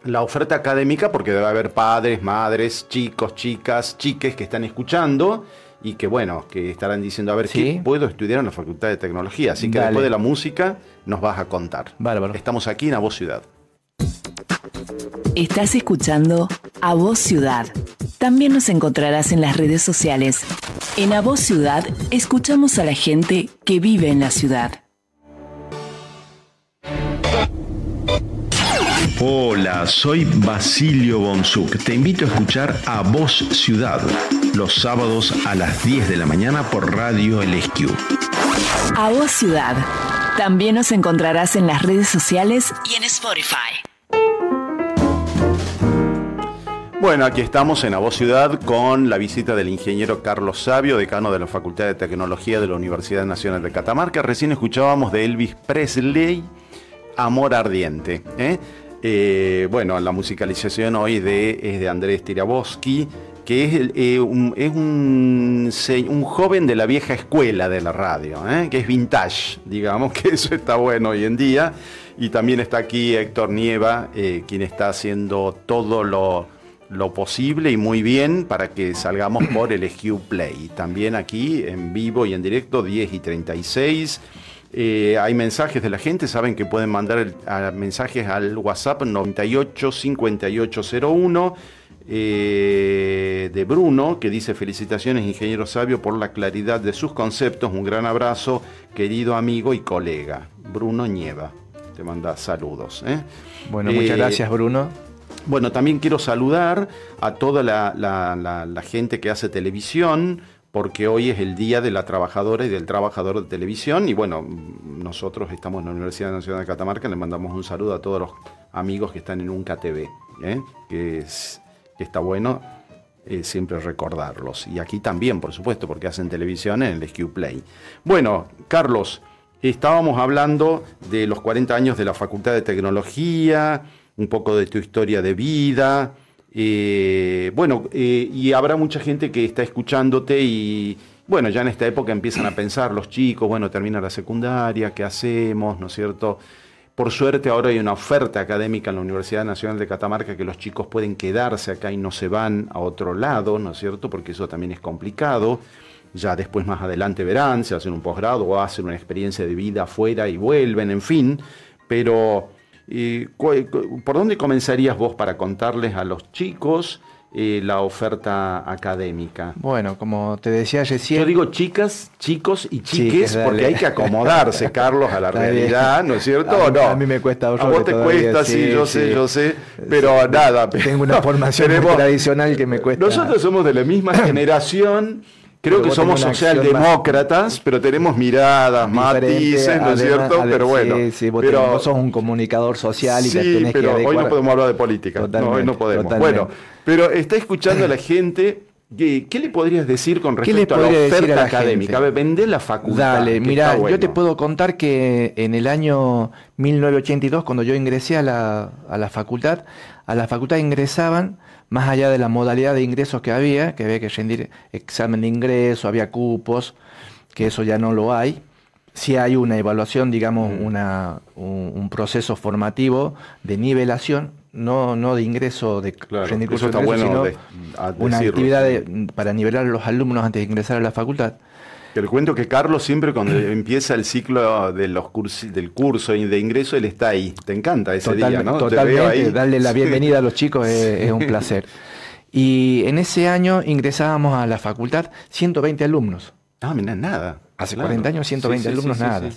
la 0.06 0.22
oferta 0.22 0.54
académica, 0.54 1.12
porque 1.12 1.32
debe 1.32 1.46
haber 1.46 1.72
padres, 1.72 2.22
madres, 2.22 2.86
chicos, 2.88 3.34
chicas, 3.34 3.98
chiques 3.98 4.34
que 4.34 4.44
están 4.44 4.64
escuchando 4.64 5.44
y 5.82 5.94
que 5.94 6.06
bueno, 6.06 6.46
que 6.48 6.70
estarán 6.70 7.02
diciendo, 7.02 7.32
a 7.32 7.36
ver, 7.36 7.48
¿qué 7.48 7.80
puedo 7.84 8.06
estudiar 8.06 8.40
en 8.40 8.46
la 8.46 8.52
Facultad 8.52 8.88
de 8.88 8.96
Tecnología? 8.96 9.52
Así 9.52 9.70
que 9.70 9.78
después 9.78 10.02
de 10.02 10.10
la 10.10 10.18
música 10.18 10.78
nos 11.04 11.20
vas 11.20 11.38
a 11.38 11.44
contar. 11.46 11.94
Bárbaro. 11.98 12.34
Estamos 12.34 12.66
aquí 12.66 12.88
en 12.88 12.94
A 12.94 12.98
Voz 12.98 13.14
Ciudad. 13.14 13.42
Estás 15.34 15.74
escuchando 15.74 16.48
A 16.80 16.94
Voz 16.94 17.18
Ciudad. 17.18 17.66
También 18.18 18.52
nos 18.52 18.68
encontrarás 18.68 19.32
en 19.32 19.40
las 19.40 19.56
redes 19.56 19.82
sociales. 19.82 20.42
En 20.96 21.12
A 21.12 21.20
Voz 21.20 21.40
Ciudad 21.40 21.86
escuchamos 22.10 22.78
a 22.78 22.84
la 22.84 22.94
gente 22.94 23.50
que 23.64 23.78
vive 23.78 24.08
en 24.08 24.20
la 24.20 24.30
ciudad. 24.30 24.85
Hola, 29.18 29.86
soy 29.86 30.26
Basilio 30.26 31.20
Bonsuk. 31.20 31.82
Te 31.82 31.94
invito 31.94 32.26
a 32.26 32.28
escuchar 32.28 32.76
A 32.84 33.00
Voz 33.00 33.38
Ciudad 33.50 34.02
los 34.54 34.74
sábados 34.74 35.32
a 35.46 35.54
las 35.54 35.82
10 35.84 36.10
de 36.10 36.18
la 36.18 36.26
mañana 36.26 36.64
por 36.64 36.94
Radio 36.94 37.42
LSQ. 37.42 37.88
A 38.94 39.08
Voz 39.08 39.30
Ciudad. 39.30 39.74
También 40.36 40.74
nos 40.74 40.92
encontrarás 40.92 41.56
en 41.56 41.66
las 41.66 41.80
redes 41.80 42.10
sociales 42.10 42.74
y 42.90 42.96
en 42.96 43.04
Spotify. 43.04 43.56
Bueno, 47.00 47.24
aquí 47.24 47.40
estamos 47.40 47.84
en 47.84 47.94
A 47.94 47.98
Voz 47.98 48.16
Ciudad 48.16 48.60
con 48.60 49.08
la 49.08 49.16
visita 49.16 49.56
del 49.56 49.70
ingeniero 49.70 50.22
Carlos 50.22 50.62
Sabio, 50.62 50.98
decano 50.98 51.32
de 51.32 51.38
la 51.38 51.46
Facultad 51.46 51.86
de 51.86 51.94
Tecnología 51.94 52.60
de 52.60 52.66
la 52.66 52.74
Universidad 52.74 53.24
Nacional 53.24 53.62
de 53.62 53.72
Catamarca. 53.72 54.20
Recién 54.20 54.52
escuchábamos 54.52 55.10
de 55.10 55.24
Elvis 55.24 55.54
Presley, 55.54 56.44
Amor 57.16 57.54
Ardiente. 57.54 58.22
¿eh? 58.36 58.58
Eh, 59.08 59.68
bueno, 59.70 60.00
la 60.00 60.10
musicalización 60.10 60.96
hoy 60.96 61.20
de, 61.20 61.60
es 61.62 61.78
de 61.78 61.88
Andrés 61.88 62.24
Tirabosky, 62.24 63.06
que 63.44 63.64
es, 63.64 63.90
eh, 63.94 64.18
un, 64.18 65.70
joven 66.24 66.66
de 66.66 66.74
la 66.74 66.86
vieja 66.86 67.14
escuela 67.14 67.68
de 67.68 67.80
la 67.82 67.92
radio, 67.92 68.42
¿eh? 68.50 68.66
que 68.68 68.78
es 68.80 68.86
vintage, 68.88 69.60
digamos, 69.64 70.12
que 70.16 70.30
eso 70.30 70.56
está 70.56 70.74
bueno 70.74 71.10
hoy 71.10 71.24
en 71.24 71.36
día. 71.36 71.72
Y 72.18 72.30
también 72.30 72.58
está 72.58 72.78
aquí 72.78 73.14
Héctor 73.14 73.50
Nieva, 73.50 74.08
quien 74.12 74.62
está 74.62 74.88
haciendo 74.88 75.56
todo 75.66 76.02
lo, 76.02 76.48
lo, 76.88 77.14
posible 77.14 77.70
y 77.70 77.76
muy 77.76 78.02
bien 78.02 78.44
para 78.44 78.70
que 78.70 78.92
salgamos 78.96 79.46
por 79.54 79.72
el 79.72 79.88
SQ 79.88 80.18
Play. 80.28 80.70
También 80.74 81.14
aquí 81.14 81.62
en 81.64 81.92
vivo 81.92 82.26
y 82.26 82.34
en 82.34 82.42
directo, 82.42 82.82
10 82.82 83.12
y 83.12 83.20
36. 83.20 84.20
Eh, 84.78 85.16
hay 85.18 85.32
mensajes 85.32 85.82
de 85.82 85.88
la 85.88 85.96
gente, 85.96 86.28
saben 86.28 86.54
que 86.54 86.66
pueden 86.66 86.90
mandar 86.90 87.32
mensajes 87.72 88.26
al 88.26 88.58
WhatsApp 88.58 89.04
98 89.04 89.90
5801 89.90 91.54
eh, 92.06 93.50
de 93.54 93.64
Bruno, 93.64 94.20
que 94.20 94.28
dice 94.28 94.54
felicitaciones, 94.54 95.24
ingeniero 95.24 95.64
sabio, 95.64 96.02
por 96.02 96.18
la 96.18 96.32
claridad 96.32 96.78
de 96.78 96.92
sus 96.92 97.14
conceptos. 97.14 97.72
Un 97.72 97.84
gran 97.84 98.04
abrazo, 98.04 98.60
querido 98.94 99.34
amigo 99.34 99.72
y 99.72 99.78
colega. 99.80 100.50
Bruno 100.70 101.06
Nieva, 101.06 101.52
te 101.96 102.04
manda 102.04 102.36
saludos. 102.36 103.02
¿eh? 103.06 103.22
Bueno, 103.70 103.92
muchas 103.92 104.18
gracias, 104.18 104.50
Bruno. 104.50 104.90
Bueno, 105.46 105.72
también 105.72 106.00
quiero 106.00 106.18
saludar 106.18 106.86
a 107.22 107.34
toda 107.36 107.62
la 107.62 108.82
gente 108.82 109.20
que 109.20 109.30
hace 109.30 109.48
televisión 109.48 110.42
porque 110.76 111.08
hoy 111.08 111.30
es 111.30 111.38
el 111.38 111.54
Día 111.54 111.80
de 111.80 111.90
la 111.90 112.04
Trabajadora 112.04 112.66
y 112.66 112.68
del 112.68 112.84
Trabajador 112.84 113.40
de 113.40 113.48
Televisión. 113.48 114.10
Y 114.10 114.12
bueno, 114.12 114.46
nosotros 114.84 115.50
estamos 115.50 115.80
en 115.80 115.86
la 115.86 115.92
Universidad 115.92 116.30
Nacional 116.32 116.60
de 116.60 116.66
Catamarca, 116.66 117.08
le 117.08 117.16
mandamos 117.16 117.54
un 117.54 117.64
saludo 117.64 117.94
a 117.94 118.02
todos 118.02 118.20
los 118.20 118.30
amigos 118.72 119.10
que 119.10 119.20
están 119.20 119.40
en 119.40 119.48
un 119.48 119.64
KTV, 119.64 120.06
¿eh? 120.42 120.60
que, 120.86 121.20
es, 121.20 121.62
está 121.98 122.18
bueno 122.18 122.60
eh, 123.24 123.42
siempre 123.42 123.80
recordarlos. 123.80 124.66
Y 124.66 124.78
aquí 124.78 125.00
también, 125.00 125.40
por 125.40 125.54
supuesto, 125.54 125.88
porque 125.88 126.08
hacen 126.08 126.28
televisión 126.28 126.82
en 126.82 127.02
el 127.02 127.08
SQ 127.08 127.32
Play. 127.32 127.62
Bueno, 128.04 128.44
Carlos, 128.68 129.22
estábamos 129.62 130.20
hablando 130.20 130.84
de 131.10 131.26
los 131.26 131.40
40 131.40 131.74
años 131.74 131.96
de 131.96 132.04
la 132.04 132.12
Facultad 132.12 132.52
de 132.52 132.60
Tecnología, 132.60 133.80
un 134.18 134.26
poco 134.26 134.54
de 134.54 134.66
tu 134.66 134.76
historia 134.76 135.22
de 135.22 135.32
vida. 135.32 136.12
Eh, 136.58 137.52
bueno, 137.54 137.84
eh, 137.92 138.30
y 138.32 138.54
habrá 138.54 138.76
mucha 138.76 138.98
gente 138.98 139.30
que 139.30 139.44
está 139.44 139.62
escuchándote 139.62 140.40
y, 140.40 140.96
bueno, 141.26 141.50
ya 141.50 141.60
en 141.60 141.68
esta 141.68 141.86
época 141.86 142.12
empiezan 142.12 142.46
a 142.46 142.52
pensar 142.52 142.92
los 142.92 143.10
chicos, 143.10 143.46
bueno, 143.46 143.70
termina 143.70 144.00
la 144.00 144.08
secundaria, 144.08 144.94
¿qué 144.94 145.04
hacemos? 145.04 145.78
¿No 145.78 145.88
es 145.88 145.92
cierto? 145.92 146.38
Por 146.94 147.10
suerte 147.10 147.50
ahora 147.50 147.68
hay 147.68 147.78
una 147.78 147.92
oferta 147.92 148.40
académica 148.40 148.88
en 148.88 148.96
la 148.96 149.02
Universidad 149.02 149.44
Nacional 149.44 149.78
de 149.78 149.86
Catamarca 149.86 150.34
que 150.34 150.44
los 150.44 150.56
chicos 150.56 150.86
pueden 150.86 151.14
quedarse 151.14 151.72
acá 151.72 151.92
y 151.92 151.98
no 151.98 152.10
se 152.10 152.28
van 152.28 152.70
a 152.72 152.78
otro 152.78 153.12
lado, 153.12 153.58
¿no 153.58 153.72
es 153.72 153.78
cierto? 153.78 154.08
Porque 154.08 154.32
eso 154.32 154.48
también 154.48 154.72
es 154.72 154.80
complicado. 154.80 155.60
Ya 156.14 156.36
después 156.36 156.66
más 156.66 156.80
adelante 156.80 157.22
verán, 157.22 157.64
se 157.64 157.74
hacen 157.74 157.92
un 157.92 158.00
posgrado 158.00 158.44
o 158.44 158.58
hacen 158.58 158.86
una 158.86 158.94
experiencia 158.94 159.46
de 159.46 159.54
vida 159.54 159.82
afuera 159.82 160.26
y 160.26 160.38
vuelven, 160.38 160.90
en 160.90 161.02
fin. 161.02 161.38
Pero 161.86 162.48
¿Por 162.88 164.16
dónde 164.16 164.36
comenzarías 164.36 164.96
vos 164.96 165.14
para 165.14 165.36
contarles 165.36 165.94
a 165.94 166.04
los 166.04 166.30
chicos 166.30 167.00
eh, 167.34 167.60
la 167.62 167.80
oferta 167.80 168.70
académica? 168.70 169.52
Bueno, 169.56 169.98
como 169.98 170.38
te 170.40 170.50
decía 170.50 170.84
recién... 170.84 171.20
Yo 171.20 171.26
digo 171.26 171.44
chicas, 171.46 172.12
chicos 172.20 172.68
y 172.70 172.82
chiques 172.82 173.36
porque 173.36 173.66
hay 173.66 173.74
que 173.74 173.86
acomodarse, 173.86 174.70
Carlos, 174.72 175.12
a 175.12 175.18
la 175.18 175.32
realidad, 175.32 176.04
¿no 176.04 176.14
es 176.14 176.22
cierto? 176.22 176.64
A, 176.64 176.70
no? 176.70 176.82
a 176.82 176.94
mí 176.94 177.06
me 177.06 177.20
cuesta. 177.20 177.48
A 177.48 177.68
vos 177.68 177.84
te 177.84 177.92
cuesta, 177.92 178.44
sí, 178.44 178.70
yo 178.70 178.86
sé, 178.86 179.10
yo 179.10 179.26
sé, 179.26 179.56
pero 179.90 180.28
nada. 180.28 180.70
Tengo 180.70 181.02
una 181.02 181.20
formación 181.20 181.72
tradicional 181.96 182.56
que 182.56 182.66
me 182.66 182.78
cuesta. 182.78 183.04
Nosotros 183.04 183.42
somos 183.42 183.64
de 183.64 183.74
la 183.74 183.82
misma 183.82 184.14
generación 184.24 185.24
Creo 185.60 185.82
que 185.82 185.90
somos 185.90 186.20
socialdemócratas, 186.20 187.60
pero 187.60 187.80
tenemos 187.80 188.16
miradas, 188.16 188.88
matices, 188.88 189.80
¿no 189.80 189.92
es 189.92 190.00
cierto? 190.00 190.44
pero 190.44 190.66
bueno. 190.66 190.96
Sí, 190.96 191.10
sí, 191.12 191.30
vos, 191.30 191.44
pero, 191.44 191.78
sos 191.78 191.94
un 191.96 192.10
comunicador 192.10 192.76
social 192.76 193.24
y 193.24 193.30
sí, 193.30 193.38
tenés 193.38 193.72
pero 193.72 193.96
hoy 193.96 194.16
no 194.16 194.28
podemos 194.28 194.52
hablar 194.52 194.68
de 194.68 194.74
política. 194.74 195.26
no, 195.26 195.50
hoy 195.50 195.64
no 195.64 195.76
podemos. 195.76 196.18
Bueno, 196.18 196.48
pero 196.84 197.10
está 197.10 197.36
escuchando 197.36 197.84
a 197.84 197.88
la 197.88 197.96
gente. 197.96 198.62
¿Qué, 198.96 199.26
le 199.40 199.48
podrías 199.48 199.84
decir 199.88 200.20
con 200.20 200.36
respecto 200.36 200.76
a 200.76 200.78
la 200.78 200.86
oferta 200.86 201.44
académica? 201.44 201.98
A 201.98 202.00
vender 202.10 202.48
la 202.48 202.60
facultad. 202.60 203.14
Dale, 203.14 203.40
mira, 203.40 203.76
yo 203.76 203.98
te 203.98 204.08
puedo 204.08 204.36
contar 204.36 204.76
que 204.76 205.34
en 205.36 205.56
el 205.56 205.66
año 205.66 206.30
1982, 206.58 207.42
cuando 207.42 207.64
yo 207.64 207.74
ingresé 207.74 208.16
a 208.16 208.22
la, 208.22 208.70
a 208.88 208.96
la 208.96 209.08
facultad, 209.08 209.64
a 210.06 210.14
la 210.14 210.28
facultad 210.28 210.58
ingresaban 210.58 211.38
más 211.68 211.88
allá 211.88 212.10
de 212.10 212.18
la 212.18 212.28
modalidad 212.28 212.74
de 212.74 212.82
ingresos 212.82 213.20
que 213.22 213.32
había, 213.32 213.74
que 213.74 213.84
había 213.84 214.00
que 214.00 214.08
rendir 214.08 214.50
examen 214.72 215.20
de 215.20 215.28
ingreso, 215.28 215.88
había 215.88 216.10
cupos, 216.10 216.74
que 217.34 217.46
eso 217.46 217.62
ya 217.62 217.78
no 217.78 217.92
lo 217.92 218.14
hay. 218.14 218.42
Sí 218.94 219.16
hay 219.16 219.36
una 219.36 219.58
evaluación, 219.58 220.10
digamos, 220.10 220.50
mm. 220.52 220.64
una, 220.64 221.20
un, 221.34 221.88
proceso 221.90 222.34
formativo 222.34 223.14
de 223.42 223.58
nivelación, 223.58 224.32
no, 224.52 224.96
no 224.96 225.14
de 225.14 225.22
ingreso, 225.22 225.82
de 225.82 225.94
rendir 226.08 226.48
cursos 226.48 226.72
de 226.72 226.80
ingreso, 226.80 227.06
sino 227.06 227.24
una 227.98 228.18
actividad 228.18 228.66
para 229.14 229.34
nivelar 229.34 229.66
a 229.66 229.68
los 229.68 229.86
alumnos 229.86 230.24
antes 230.24 230.40
de 230.40 230.44
ingresar 230.44 230.78
a 230.78 230.80
la 230.80 230.92
facultad. 230.92 231.34
Te 232.02 232.02
cuento 232.08 232.34
que 232.34 232.46
Carlos 232.46 232.82
siempre 232.82 233.14
cuando 233.14 233.32
empieza 233.38 233.94
el 233.94 234.04
ciclo 234.04 234.70
de 234.70 234.86
los 234.86 235.06
del 235.50 235.70
curso 235.70 236.12
de 236.12 236.38
ingreso, 236.38 236.76
él 236.76 236.84
está 236.84 237.08
ahí. 237.08 237.34
Te 237.46 237.54
encanta 237.54 237.94
ese 237.94 238.14
día, 238.14 238.42
¿no? 238.42 238.58
Totalmente, 238.58 239.32
darle 239.32 239.60
la 239.60 239.72
bienvenida 239.72 240.18
a 240.18 240.20
los 240.20 240.34
chicos 240.34 240.66
es, 240.68 241.10
un 241.10 241.26
placer. 241.26 241.64
Y 242.30 242.82
en 242.84 242.98
ese 242.98 243.28
año 243.28 243.62
ingresábamos 243.64 244.34
a 244.34 244.46
la 244.46 244.58
facultad 244.58 245.10
120 245.30 245.84
alumnos. 245.84 246.34
Ah, 246.60 246.74
mira, 246.74 246.94
nada. 246.94 247.40
Hace 247.58 247.76
40 247.76 248.08
años 248.08 248.26
120 248.26 248.68
alumnos, 248.68 248.98
nada. 248.98 249.28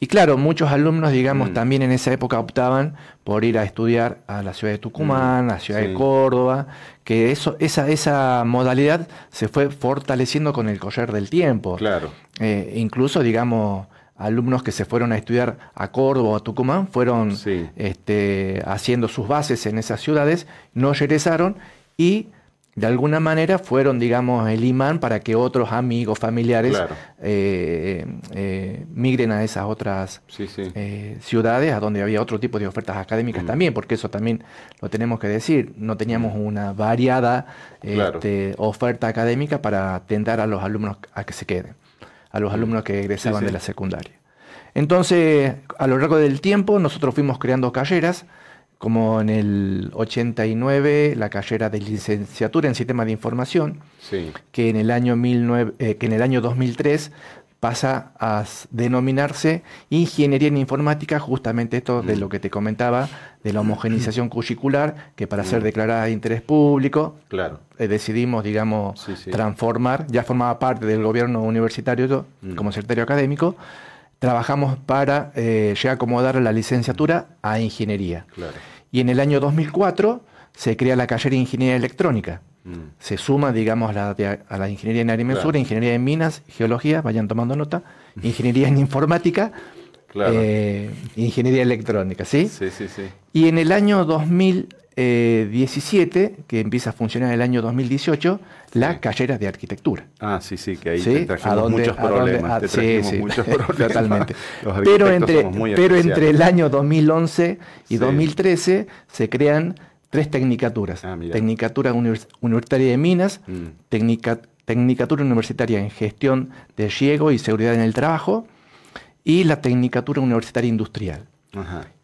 Y 0.00 0.06
claro, 0.06 0.36
muchos 0.36 0.70
alumnos, 0.70 1.10
digamos, 1.10 1.50
mm. 1.50 1.54
también 1.54 1.82
en 1.82 1.90
esa 1.90 2.12
época 2.12 2.38
optaban 2.38 2.94
por 3.24 3.44
ir 3.44 3.58
a 3.58 3.64
estudiar 3.64 4.18
a 4.28 4.42
la 4.42 4.54
ciudad 4.54 4.72
de 4.72 4.78
Tucumán, 4.78 5.46
mm, 5.46 5.50
a 5.50 5.52
la 5.54 5.60
ciudad 5.60 5.80
de 5.80 5.92
Córdoba, 5.92 6.68
que 7.02 7.32
eso, 7.32 7.56
esa, 7.58 7.88
esa 7.88 8.44
modalidad 8.46 9.08
se 9.30 9.48
fue 9.48 9.70
fortaleciendo 9.70 10.52
con 10.52 10.68
el 10.68 10.78
correr 10.78 11.10
del 11.10 11.30
tiempo. 11.30 11.76
Claro. 11.76 12.12
Eh, 12.38 12.74
incluso, 12.76 13.22
digamos, 13.22 13.88
alumnos 14.16 14.62
que 14.62 14.70
se 14.70 14.84
fueron 14.84 15.10
a 15.10 15.16
estudiar 15.16 15.58
a 15.74 15.90
Córdoba 15.90 16.30
o 16.30 16.36
a 16.36 16.40
Tucumán 16.40 16.86
fueron 16.86 17.36
este, 17.76 18.62
haciendo 18.66 19.08
sus 19.08 19.26
bases 19.26 19.66
en 19.66 19.78
esas 19.78 20.00
ciudades, 20.00 20.46
no 20.74 20.92
regresaron 20.92 21.56
y 21.96 22.28
de 22.78 22.86
alguna 22.86 23.18
manera 23.18 23.58
fueron, 23.58 23.98
digamos, 23.98 24.48
el 24.48 24.64
imán 24.64 25.00
para 25.00 25.18
que 25.20 25.34
otros 25.34 25.72
amigos, 25.72 26.18
familiares 26.18 26.80
eh, 27.20 28.06
eh, 28.32 28.86
migren 28.94 29.32
a 29.32 29.42
esas 29.42 29.64
otras 29.64 30.22
eh, 30.38 31.16
ciudades, 31.20 31.72
a 31.72 31.80
donde 31.80 32.02
había 32.02 32.22
otro 32.22 32.38
tipo 32.38 32.60
de 32.60 32.68
ofertas 32.68 32.96
académicas 32.96 33.42
mm. 33.42 33.46
también, 33.46 33.74
porque 33.74 33.96
eso 33.96 34.10
también 34.10 34.44
lo 34.80 34.88
tenemos 34.88 35.18
que 35.18 35.26
decir, 35.26 35.72
no 35.76 35.96
teníamos 35.96 36.34
mm. 36.34 36.40
una 36.40 36.72
variada 36.72 37.46
este, 37.82 38.54
oferta 38.58 39.08
académica 39.08 39.60
para 39.60 39.96
atentar 39.96 40.38
a 40.38 40.46
los 40.46 40.62
alumnos 40.62 40.98
a 41.12 41.24
que 41.24 41.32
se 41.32 41.46
queden, 41.46 41.74
a 42.30 42.38
los 42.38 42.52
mm. 42.52 42.54
alumnos 42.54 42.84
que 42.84 43.00
egresaban 43.00 43.44
de 43.44 43.50
la 43.50 43.60
secundaria. 43.60 44.12
Entonces, 44.74 45.54
a 45.78 45.86
lo 45.88 45.98
largo 45.98 46.18
del 46.18 46.40
tiempo, 46.40 46.78
nosotros 46.78 47.12
fuimos 47.12 47.40
creando 47.40 47.72
carreras 47.72 48.24
como 48.78 49.20
en 49.20 49.28
el 49.28 49.90
89 49.92 51.14
la 51.16 51.28
carrera 51.28 51.68
de 51.68 51.80
licenciatura 51.80 52.68
en 52.68 52.76
Sistema 52.76 53.04
de 53.04 53.10
Información, 53.10 53.80
que, 54.52 54.70
en 54.70 54.76
el 54.76 54.90
año 54.90 55.16
eh, 55.78 55.96
que 55.96 56.06
en 56.06 56.12
el 56.12 56.22
año 56.22 56.40
2003 56.40 57.10
pasa 57.60 58.12
a 58.20 58.44
denominarse 58.70 59.62
Ingeniería 59.90 60.48
en 60.48 60.58
Informática, 60.58 61.18
justamente 61.18 61.78
esto 61.78 62.02
de 62.02 62.14
mm. 62.14 62.20
lo 62.20 62.28
que 62.28 62.38
te 62.38 62.50
comentaba, 62.50 63.08
de 63.42 63.52
la 63.52 63.60
homogenización 63.60 64.28
curricular, 64.28 65.12
que 65.16 65.26
para 65.26 65.42
ser 65.42 65.60
mm. 65.60 65.64
declarada 65.64 66.04
de 66.04 66.12
interés 66.12 66.40
público, 66.40 67.16
claro. 67.28 67.60
Eh, 67.78 67.88
decidimos, 67.88 68.44
digamos, 68.44 69.06
transformar, 69.30 70.06
ya 70.08 70.22
formaba 70.22 70.58
parte 70.60 70.86
del 70.86 71.02
gobierno 71.02 71.42
universitario 71.42 72.26
mm. 72.42 72.54
como 72.54 72.70
secretario 72.70 73.02
académico, 73.02 73.56
trabajamos 74.18 74.78
para 74.78 75.32
eh, 75.36 75.74
ya 75.80 75.92
acomodar 75.92 76.36
la 76.36 76.52
licenciatura 76.52 77.28
a 77.42 77.60
ingeniería. 77.60 78.26
Y 78.90 79.00
en 79.00 79.08
el 79.08 79.20
año 79.20 79.40
2004 79.40 80.22
se 80.54 80.76
crea 80.76 80.96
la 80.96 81.06
carrera 81.06 81.30
de 81.30 81.36
ingeniería 81.36 81.76
electrónica. 81.76 82.42
Mm. 82.64 82.98
Se 82.98 83.16
suma, 83.16 83.52
digamos, 83.52 83.94
a 83.94 84.14
la, 84.58 84.68
ingeniería 84.68 85.02
en 85.02 85.10
agrimensura, 85.10 85.58
ingeniería 85.58 85.94
en 85.94 86.04
minas, 86.04 86.42
geología, 86.48 87.00
vayan 87.02 87.28
tomando 87.28 87.54
nota, 87.56 87.82
ingeniería 88.22 88.68
en 88.68 88.78
informática, 88.78 89.52
eh, 90.14 90.90
ingeniería 91.16 91.62
electrónica, 91.62 92.24
¿sí? 92.24 92.48
Sí, 92.48 92.70
sí, 92.70 92.88
sí. 92.88 93.04
Y 93.32 93.48
en 93.48 93.58
el 93.58 93.72
año 93.72 94.04
2000 94.04 94.68
17, 94.98 96.22
eh, 96.24 96.36
que 96.46 96.60
empieza 96.60 96.90
a 96.90 96.92
funcionar 96.92 97.28
en 97.28 97.34
el 97.34 97.42
año 97.42 97.62
2018, 97.62 98.40
la 98.72 98.98
carrera 99.00 99.38
de 99.38 99.46
arquitectura. 99.46 100.06
Ah, 100.18 100.40
sí, 100.42 100.56
sí, 100.56 100.76
que 100.76 100.90
ahí 100.90 101.00
te 101.00 101.26
trajimos 101.26 101.70
muchos 101.70 101.96
problemas. 101.96 102.70
sí, 102.70 103.00
sí, 103.02 103.18
muchos 103.18 103.46
problemas. 103.46 103.76
Totalmente. 103.76 104.34
pero 104.84 105.08
entre, 105.08 105.48
pero 105.76 105.96
entre 105.96 106.30
el 106.30 106.42
año 106.42 106.68
2011 106.68 107.58
y 107.88 107.96
2013 107.96 108.88
se 109.06 109.28
crean 109.28 109.76
tres 110.10 110.30
tecnicaturas. 110.30 111.04
Ah, 111.04 111.16
tecnicatura 111.30 111.92
Universitaria 111.92 112.90
de 112.90 112.96
Minas, 112.96 113.40
mm. 113.46 113.66
Tecnicatura 114.64 115.22
Universitaria 115.22 115.80
en 115.80 115.90
Gestión 115.90 116.50
de 116.76 116.88
Riego 116.88 117.30
y 117.30 117.38
Seguridad 117.38 117.74
en 117.74 117.80
el 117.80 117.94
Trabajo 117.94 118.46
y 119.24 119.44
la 119.44 119.60
Tecnicatura 119.60 120.20
Universitaria 120.20 120.68
Industrial. 120.68 121.24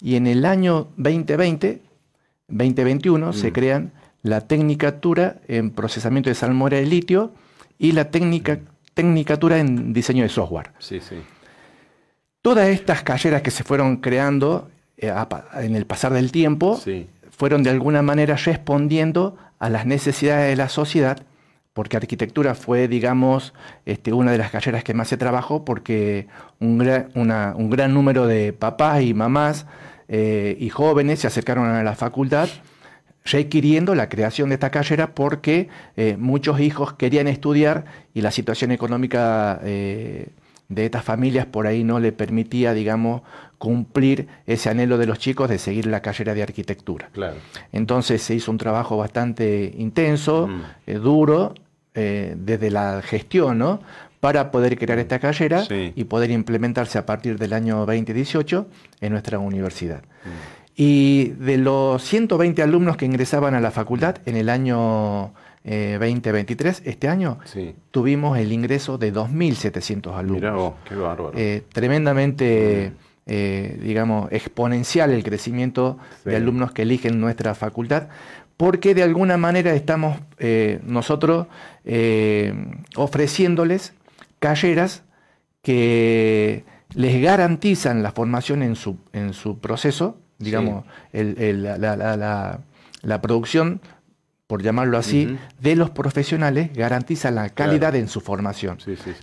Y 0.01 0.17
en 0.17 0.27
el 0.27 0.45
año 0.45 0.89
2020 0.97 1.81
2021 2.49 3.33
se 3.33 3.51
mm. 3.51 3.53
crean 3.53 3.93
la 4.23 4.41
Tecnicatura 4.43 5.37
en 5.49 5.71
Procesamiento 5.71 6.31
de 6.31 6.35
Salmora 6.35 6.79
de 6.79 6.87
Litio 6.87 7.33
y 7.79 7.93
la 7.93 8.11
técnica, 8.11 8.59
Tecnicatura 8.95 9.59
en 9.59 9.93
Diseño 9.93 10.23
de 10.23 10.29
Software. 10.29 10.71
Sí, 10.79 11.01
sí. 11.01 11.17
Todas 12.41 12.69
estas 12.69 13.03
carreras 13.03 13.43
que 13.43 13.51
se 13.51 13.65
fueron 13.65 13.99
creando 13.99 14.71
eh, 14.97 15.13
en 15.61 15.77
el 15.77 15.87
pasar 15.87 16.13
del 16.13 16.31
tiempo 16.31 16.81
fueron 17.31 17.63
de 17.63 17.71
alguna 17.71 18.03
manera 18.03 18.37
respondiendo 18.37 19.37
a 19.59 19.69
las 19.69 19.87
necesidades 19.87 20.51
de 20.51 20.57
la 20.57 20.69
sociedad, 20.69 21.23
porque 21.73 21.97
arquitectura 21.97 22.55
fue, 22.55 22.87
digamos, 22.87 23.55
este, 23.87 24.13
una 24.13 24.33
de 24.33 24.39
las 24.39 24.51
carreras 24.51 24.85
que 24.85 24.95
más 24.95 25.09
se 25.09 25.17
trabajó, 25.17 25.65
porque 25.65 26.29
un 26.61 26.81
un 27.15 27.71
gran 27.71 27.95
número 27.95 28.27
de 28.27 28.53
papás 28.53 29.03
y 29.03 29.15
mamás 29.15 29.67
eh, 30.09 30.57
y 30.61 30.69
jóvenes 30.69 31.21
se 31.21 31.27
acercaron 31.27 31.67
a 31.67 31.83
la 31.83 31.95
facultad 31.95 32.49
requiriendo 33.25 33.95
la 33.95 34.11
creación 34.11 34.51
de 34.51 34.57
esta 34.57 34.71
carrera 34.71 35.15
porque 35.15 35.69
eh, 35.97 36.17
muchos 36.19 36.61
hijos 36.61 36.93
querían 36.93 37.27
estudiar 37.27 37.87
y 38.13 38.21
la 38.21 38.31
situación 38.31 38.71
económica 38.71 39.61
eh, 39.65 40.29
de 40.69 40.85
estas 40.85 41.05
familias 41.05 41.47
por 41.47 41.67
ahí 41.67 41.85
no 41.85 42.01
le 42.01 42.13
permitía, 42.13 42.75
digamos, 42.75 43.23
cumplir 43.57 44.29
ese 44.47 44.69
anhelo 44.69 44.99
de 44.99 45.07
los 45.07 45.19
chicos 45.19 45.49
de 45.49 45.59
seguir 45.59 45.87
la 45.87 46.01
carrera 46.01 46.35
de 46.35 46.43
arquitectura. 46.43 47.09
Entonces 47.73 48.21
se 48.21 48.35
hizo 48.35 48.51
un 48.51 48.59
trabajo 48.59 48.99
bastante 48.99 49.73
intenso, 49.79 50.49
mm. 50.49 50.93
duro, 51.03 51.55
desde 51.95 52.73
la 52.73 53.03
gestión, 53.03 53.59
¿no? 53.59 53.81
Para 54.25 54.51
poder 54.51 54.79
crear 54.79 54.99
esta 54.99 55.19
carrera 55.19 55.65
y 55.69 56.05
poder 56.05 56.31
implementarse 56.31 56.97
a 56.97 57.05
partir 57.05 57.39
del 57.39 57.53
año 57.53 57.85
2018 57.85 58.67
en 59.03 59.13
nuestra 59.13 59.39
universidad. 59.39 60.01
Mm. 60.01 60.81
Y 60.81 61.25
de 61.39 61.59
los 61.59 62.03
120 62.05 62.63
alumnos 62.63 62.97
que 62.97 63.05
ingresaban 63.05 63.53
a 63.53 63.61
la 63.61 63.71
facultad 63.71 64.17
en 64.25 64.37
el 64.37 64.49
año 64.49 65.35
2023, 65.63 66.79
eh, 66.79 66.83
este 66.87 67.09
año, 67.09 67.39
tuvimos 67.91 68.39
el 68.39 68.51
ingreso 68.51 68.97
de 68.97 69.13
2.700 69.13 70.17
alumnos. 70.17 70.41
Mirá 70.41 70.73
qué 70.89 70.95
bárbaro. 70.95 71.33
Eh, 71.37 71.63
tremendamente, 71.71 72.93
eh, 73.27 73.79
digamos, 73.83 74.33
exponencial 74.33 75.11
el 75.11 75.23
crecimiento 75.23 75.99
de 76.25 76.37
alumnos 76.37 76.73
que 76.73 76.81
eligen 76.81 77.21
nuestra 77.21 77.55
facultad, 77.55 78.09
porque 78.57 78.95
de 78.95 79.03
alguna 79.03 79.37
manera 79.37 79.75
estamos 79.75 80.17
nosotros 80.87 81.47
ofreciéndoles 82.97 83.93
calleras 84.45 85.05
que 85.63 86.67
les 86.95 87.23
garantizan 87.23 88.03
la 88.03 88.13
formación 88.13 88.63
en 88.63 88.77
su, 88.77 88.99
en 89.15 89.33
su 89.33 89.59
proceso, 89.59 90.19
digamos, 90.39 90.85
la, 91.15 92.61
producción, 93.23 93.81
por 94.47 94.63
llamarlo 94.63 94.99
así, 94.99 95.39
de 95.59 95.77
los 95.77 95.89
profesionales 95.89 96.75
garantiza 96.75 97.31
la 97.31 97.49
calidad 97.49 97.97
en 97.97 98.07
su 98.07 98.21
formación. 98.21 98.77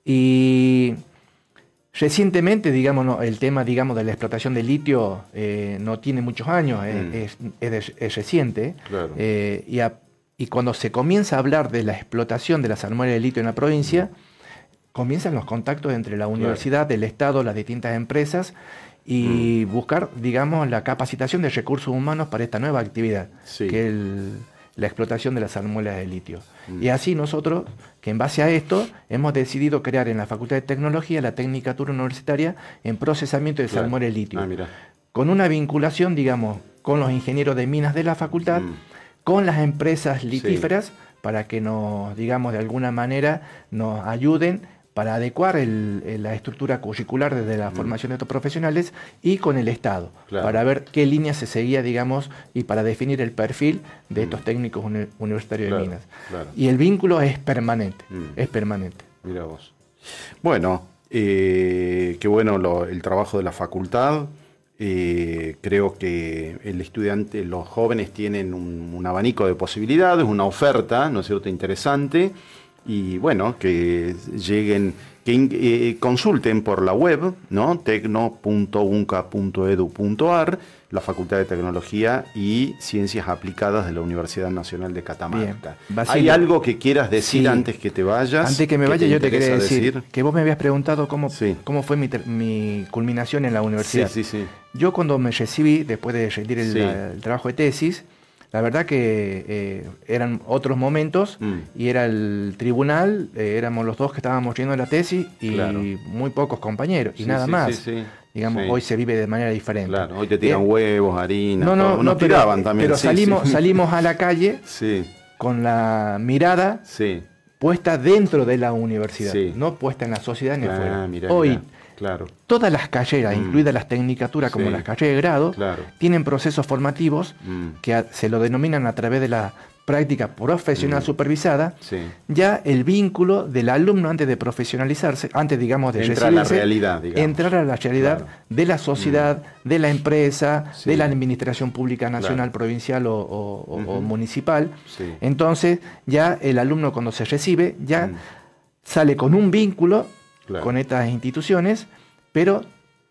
Y 0.05 0.95
recientemente, 1.93 2.71
digamos, 2.71 3.23
el 3.23 3.39
tema, 3.39 3.63
digamos, 3.63 3.95
de 3.95 4.03
la 4.03 4.11
explotación 4.11 4.53
de 4.53 4.63
litio 4.63 5.23
eh, 5.33 5.77
no 5.79 5.99
tiene 5.99 6.21
muchos 6.21 6.47
años, 6.47 6.83
es, 6.85 7.37
mm. 7.39 7.49
reciente. 8.13 8.75
Eh, 9.17 9.81
y, 10.37 10.47
cuando 10.47 10.73
se 10.73 10.91
comienza 10.91 11.37
a 11.37 11.39
hablar 11.39 11.71
de 11.71 11.83
la 11.83 11.93
explotación 11.93 12.61
de 12.61 12.67
las 12.67 12.79
salmueras 12.79 13.13
de 13.13 13.19
litio 13.19 13.39
en 13.39 13.45
la 13.45 13.55
provincia, 13.55 14.09
comienzan 14.91 15.33
los 15.35 15.45
contactos 15.45 15.93
entre 15.93 16.17
la 16.17 16.27
universidad, 16.27 16.91
el 16.91 17.03
Estado, 17.03 17.43
las 17.43 17.55
distintas 17.55 17.95
empresas 17.95 18.53
y 19.05 19.65
mm. 19.65 19.71
buscar, 19.71 20.09
digamos, 20.15 20.69
la 20.69 20.83
capacitación 20.83 21.41
de 21.41 21.49
recursos 21.49 21.89
humanos 21.89 22.27
para 22.27 22.43
esta 22.43 22.59
nueva 22.59 22.79
actividad, 22.79 23.29
que 23.57 23.87
es 23.87 23.93
la 24.75 24.87
explotación 24.87 25.35
de 25.35 25.41
las 25.41 25.51
salmuelas 25.51 25.97
de 25.97 26.07
litio. 26.07 26.39
Mm. 26.67 26.83
Y 26.83 26.89
así 26.89 27.15
nosotros, 27.15 27.65
que 28.03 28.09
en 28.09 28.17
base 28.17 28.43
a 28.43 28.49
esto, 28.49 28.85
hemos 29.07 29.33
decidido 29.33 29.81
crear 29.81 30.09
en 30.09 30.17
la 30.17 30.25
Facultad 30.25 30.57
de 30.57 30.61
Tecnología 30.61 31.21
la 31.21 31.35
Tecnicatura 31.35 31.93
Universitaria 31.93 32.57
en 32.83 32.97
procesamiento 32.97 33.61
de 33.61 33.69
claro. 33.69 33.97
litio, 34.09 34.41
ah, 34.41 34.67
con 35.13 35.29
una 35.29 35.47
vinculación, 35.47 36.13
digamos, 36.13 36.57
con 36.81 36.99
los 36.99 37.11
ingenieros 37.11 37.55
de 37.55 37.65
minas 37.65 37.95
de 37.95 38.03
la 38.03 38.15
facultad, 38.15 38.59
mm. 38.59 38.75
con 39.23 39.45
las 39.45 39.59
empresas 39.59 40.25
litíferas, 40.25 40.91
para 41.21 41.47
que 41.47 41.61
nos, 41.61 42.13
digamos, 42.17 42.51
de 42.51 42.59
alguna 42.59 42.91
manera 42.91 43.43
nos 43.71 44.05
ayuden 44.05 44.67
para 44.93 45.15
adecuar 45.15 45.55
la 45.57 46.35
estructura 46.35 46.79
curricular 46.79 47.33
desde 47.33 47.57
la 47.57 47.71
mm. 47.71 47.75
formación 47.75 48.09
de 48.11 48.15
estos 48.15 48.27
profesionales 48.27 48.93
y 49.21 49.37
con 49.37 49.57
el 49.57 49.67
Estado, 49.67 50.11
para 50.29 50.63
ver 50.63 50.85
qué 50.85 51.05
línea 51.05 51.33
se 51.33 51.47
seguía, 51.47 51.81
digamos, 51.81 52.29
y 52.53 52.63
para 52.63 52.83
definir 52.83 53.19
el 53.21 53.31
perfil 53.31 53.81
de 54.09 54.21
mm. 54.21 54.23
estos 54.23 54.43
técnicos 54.43 54.85
universitarios 55.19 55.71
de 55.71 55.79
minas. 55.79 56.01
Y 56.55 56.67
el 56.67 56.77
vínculo 56.77 57.21
es 57.21 57.39
permanente, 57.39 58.05
mm. 58.09 58.23
es 58.35 58.47
permanente. 58.47 59.03
Mira 59.23 59.45
vos. 59.45 59.73
Bueno, 60.41 60.83
eh, 61.09 62.17
qué 62.19 62.27
bueno 62.27 62.85
el 62.85 63.01
trabajo 63.01 63.37
de 63.37 63.43
la 63.43 63.51
facultad. 63.51 64.27
Eh, 64.79 65.55
creo 65.61 65.97
que 65.97 66.57
el 66.63 66.81
estudiante, 66.81 67.45
los 67.45 67.67
jóvenes 67.67 68.11
tienen 68.11 68.53
un, 68.53 68.93
un 68.93 69.05
abanico 69.05 69.47
de 69.47 69.55
posibilidades, 69.55 70.25
una 70.25 70.43
oferta, 70.43 71.09
¿no 71.09 71.21
es 71.21 71.27
cierto?, 71.27 71.47
interesante 71.47 72.33
y 72.85 73.17
bueno, 73.17 73.57
que 73.57 74.15
lleguen, 74.35 74.93
que 75.23 75.47
eh, 75.51 75.97
consulten 75.99 76.63
por 76.63 76.81
la 76.81 76.93
web, 76.93 77.33
¿no? 77.49 77.79
tecno.unca.edu.ar, 77.79 80.59
la 80.89 81.01
Facultad 81.01 81.37
de 81.37 81.45
Tecnología 81.45 82.25
y 82.35 82.75
Ciencias 82.79 83.27
Aplicadas 83.27 83.85
de 83.85 83.91
la 83.93 84.01
Universidad 84.01 84.49
Nacional 84.51 84.93
de 84.93 85.03
Catamarca. 85.03 85.77
¿Hay 86.07 86.29
algo 86.29 86.61
que 86.61 86.77
quieras 86.77 87.09
decir 87.09 87.47
antes 87.47 87.77
que 87.77 87.89
te 87.89 88.03
vayas? 88.03 88.49
Antes 88.49 88.67
que 88.67 88.77
me 88.77 88.87
vaya, 88.87 89.07
yo 89.07 89.19
te 89.19 89.31
quería 89.31 89.57
decir, 89.57 90.03
que 90.11 90.21
vos 90.21 90.33
me 90.33 90.41
habías 90.41 90.57
preguntado 90.57 91.07
cómo, 91.07 91.29
cómo 91.63 91.83
fue 91.83 91.95
mi, 91.97 92.85
culminación 92.91 93.45
en 93.45 93.53
la 93.53 93.61
universidad. 93.61 94.09
Sí, 94.09 94.23
sí, 94.23 94.39
sí. 94.39 94.45
Yo 94.73 94.91
cuando 94.91 95.17
me 95.19 95.31
recibí, 95.31 95.83
después 95.83 96.15
de 96.15 96.29
rendir 96.29 96.59
el 96.59 97.21
trabajo 97.21 97.47
de 97.47 97.53
tesis, 97.53 98.03
la 98.53 98.61
verdad 98.61 98.85
que 98.85 99.45
eh, 99.47 99.89
eran 100.07 100.39
otros 100.45 100.77
momentos 100.77 101.37
mm. 101.39 101.57
y 101.75 101.89
era 101.89 102.05
el 102.05 102.53
tribunal, 102.55 103.29
eh, 103.35 103.55
éramos 103.57 103.83
los 103.83 103.97
dos 103.97 104.11
que 104.11 104.19
estábamos 104.19 104.53
yendo 104.55 104.77
la 104.77 104.85
tesis 104.85 105.25
y 105.41 105.57
muy 106.05 106.29
pocos 106.29 106.59
compañeros 106.59 107.15
y 107.17 107.25
nada 107.25 107.47
más. 107.47 107.89
Digamos, 108.31 108.63
hoy 108.67 108.81
se 108.81 108.95
vive 108.95 109.15
de 109.15 109.27
manera 109.27 109.51
diferente. 109.51 109.89
Claro, 109.89 110.17
hoy 110.17 110.27
te 110.27 110.37
tiran 110.39 110.61
eh, 110.61 110.65
huevos, 110.65 111.19
harina, 111.19 111.65
no, 111.65 111.75
no, 111.75 112.01
no 112.01 112.17
tiraban 112.17 112.63
también. 112.63 112.89
Pero 112.89 112.97
salimos, 112.97 113.49
salimos 113.49 113.91
a 113.91 114.01
la 114.01 114.17
calle 114.17 114.59
con 115.37 115.63
la 115.63 116.17
mirada 116.19 116.81
puesta 117.57 117.97
dentro 117.97 118.45
de 118.45 118.57
la 118.57 118.71
universidad, 118.71 119.33
no 119.55 119.75
puesta 119.75 120.05
en 120.05 120.11
la 120.11 120.17
sociedad 120.17 120.57
ni 120.57 120.67
ah, 120.67 120.73
afuera. 120.73 121.33
hoy 121.33 121.59
Claro. 122.03 122.27
Todas 122.47 122.69
las 122.69 122.89
carreras, 122.89 123.37
mm. 123.37 123.39
incluidas 123.39 123.73
las 123.73 123.87
tecnicaturas 123.87 124.51
como 124.51 124.69
las 124.69 124.83
carreras 124.83 125.15
de 125.15 125.21
grado, 125.21 125.55
tienen 125.99 126.25
procesos 126.25 126.67
formativos 126.67 127.33
mm. 127.45 127.79
que 127.81 128.03
se 128.11 128.27
lo 128.27 128.39
denominan 128.39 128.87
a 128.87 128.93
través 128.93 129.21
de 129.21 129.29
la 129.29 129.53
práctica 129.85 130.35
profesional 130.35 130.99
mm. 130.99 131.05
supervisada, 131.05 131.75
ya 132.27 132.61
el 132.65 132.83
vínculo 132.83 133.47
del 133.47 133.69
alumno 133.69 134.09
antes 134.09 134.27
de 134.27 134.35
profesionalizarse, 134.35 135.29
antes 135.33 135.57
digamos 135.57 135.93
de 135.93 136.05
entrar 136.05 136.27
a 136.27 136.31
la 136.31 136.43
realidad, 136.43 137.05
entrar 137.05 137.55
a 137.55 137.63
la 137.63 137.77
realidad 137.77 138.27
de 138.49 138.65
la 138.65 138.77
sociedad, 138.77 139.43
de 139.63 139.79
la 139.79 139.89
empresa, 139.89 140.73
de 140.83 140.97
la 140.97 141.05
administración 141.05 141.71
pública 141.71 142.09
nacional, 142.09 142.51
provincial 142.51 143.05
o, 143.07 144.01
municipal. 144.01 144.71
Entonces 145.21 145.79
ya 146.05 146.37
el 146.41 146.59
alumno 146.59 146.91
cuando 146.91 147.13
se 147.13 147.23
recibe 147.23 147.77
ya 147.83 148.11
sale 148.83 149.15
con 149.15 149.33
un 149.33 149.51
vínculo 149.51 150.05
con 150.61 150.77
estas 150.77 151.09
instituciones, 151.09 151.87
pero 152.31 152.63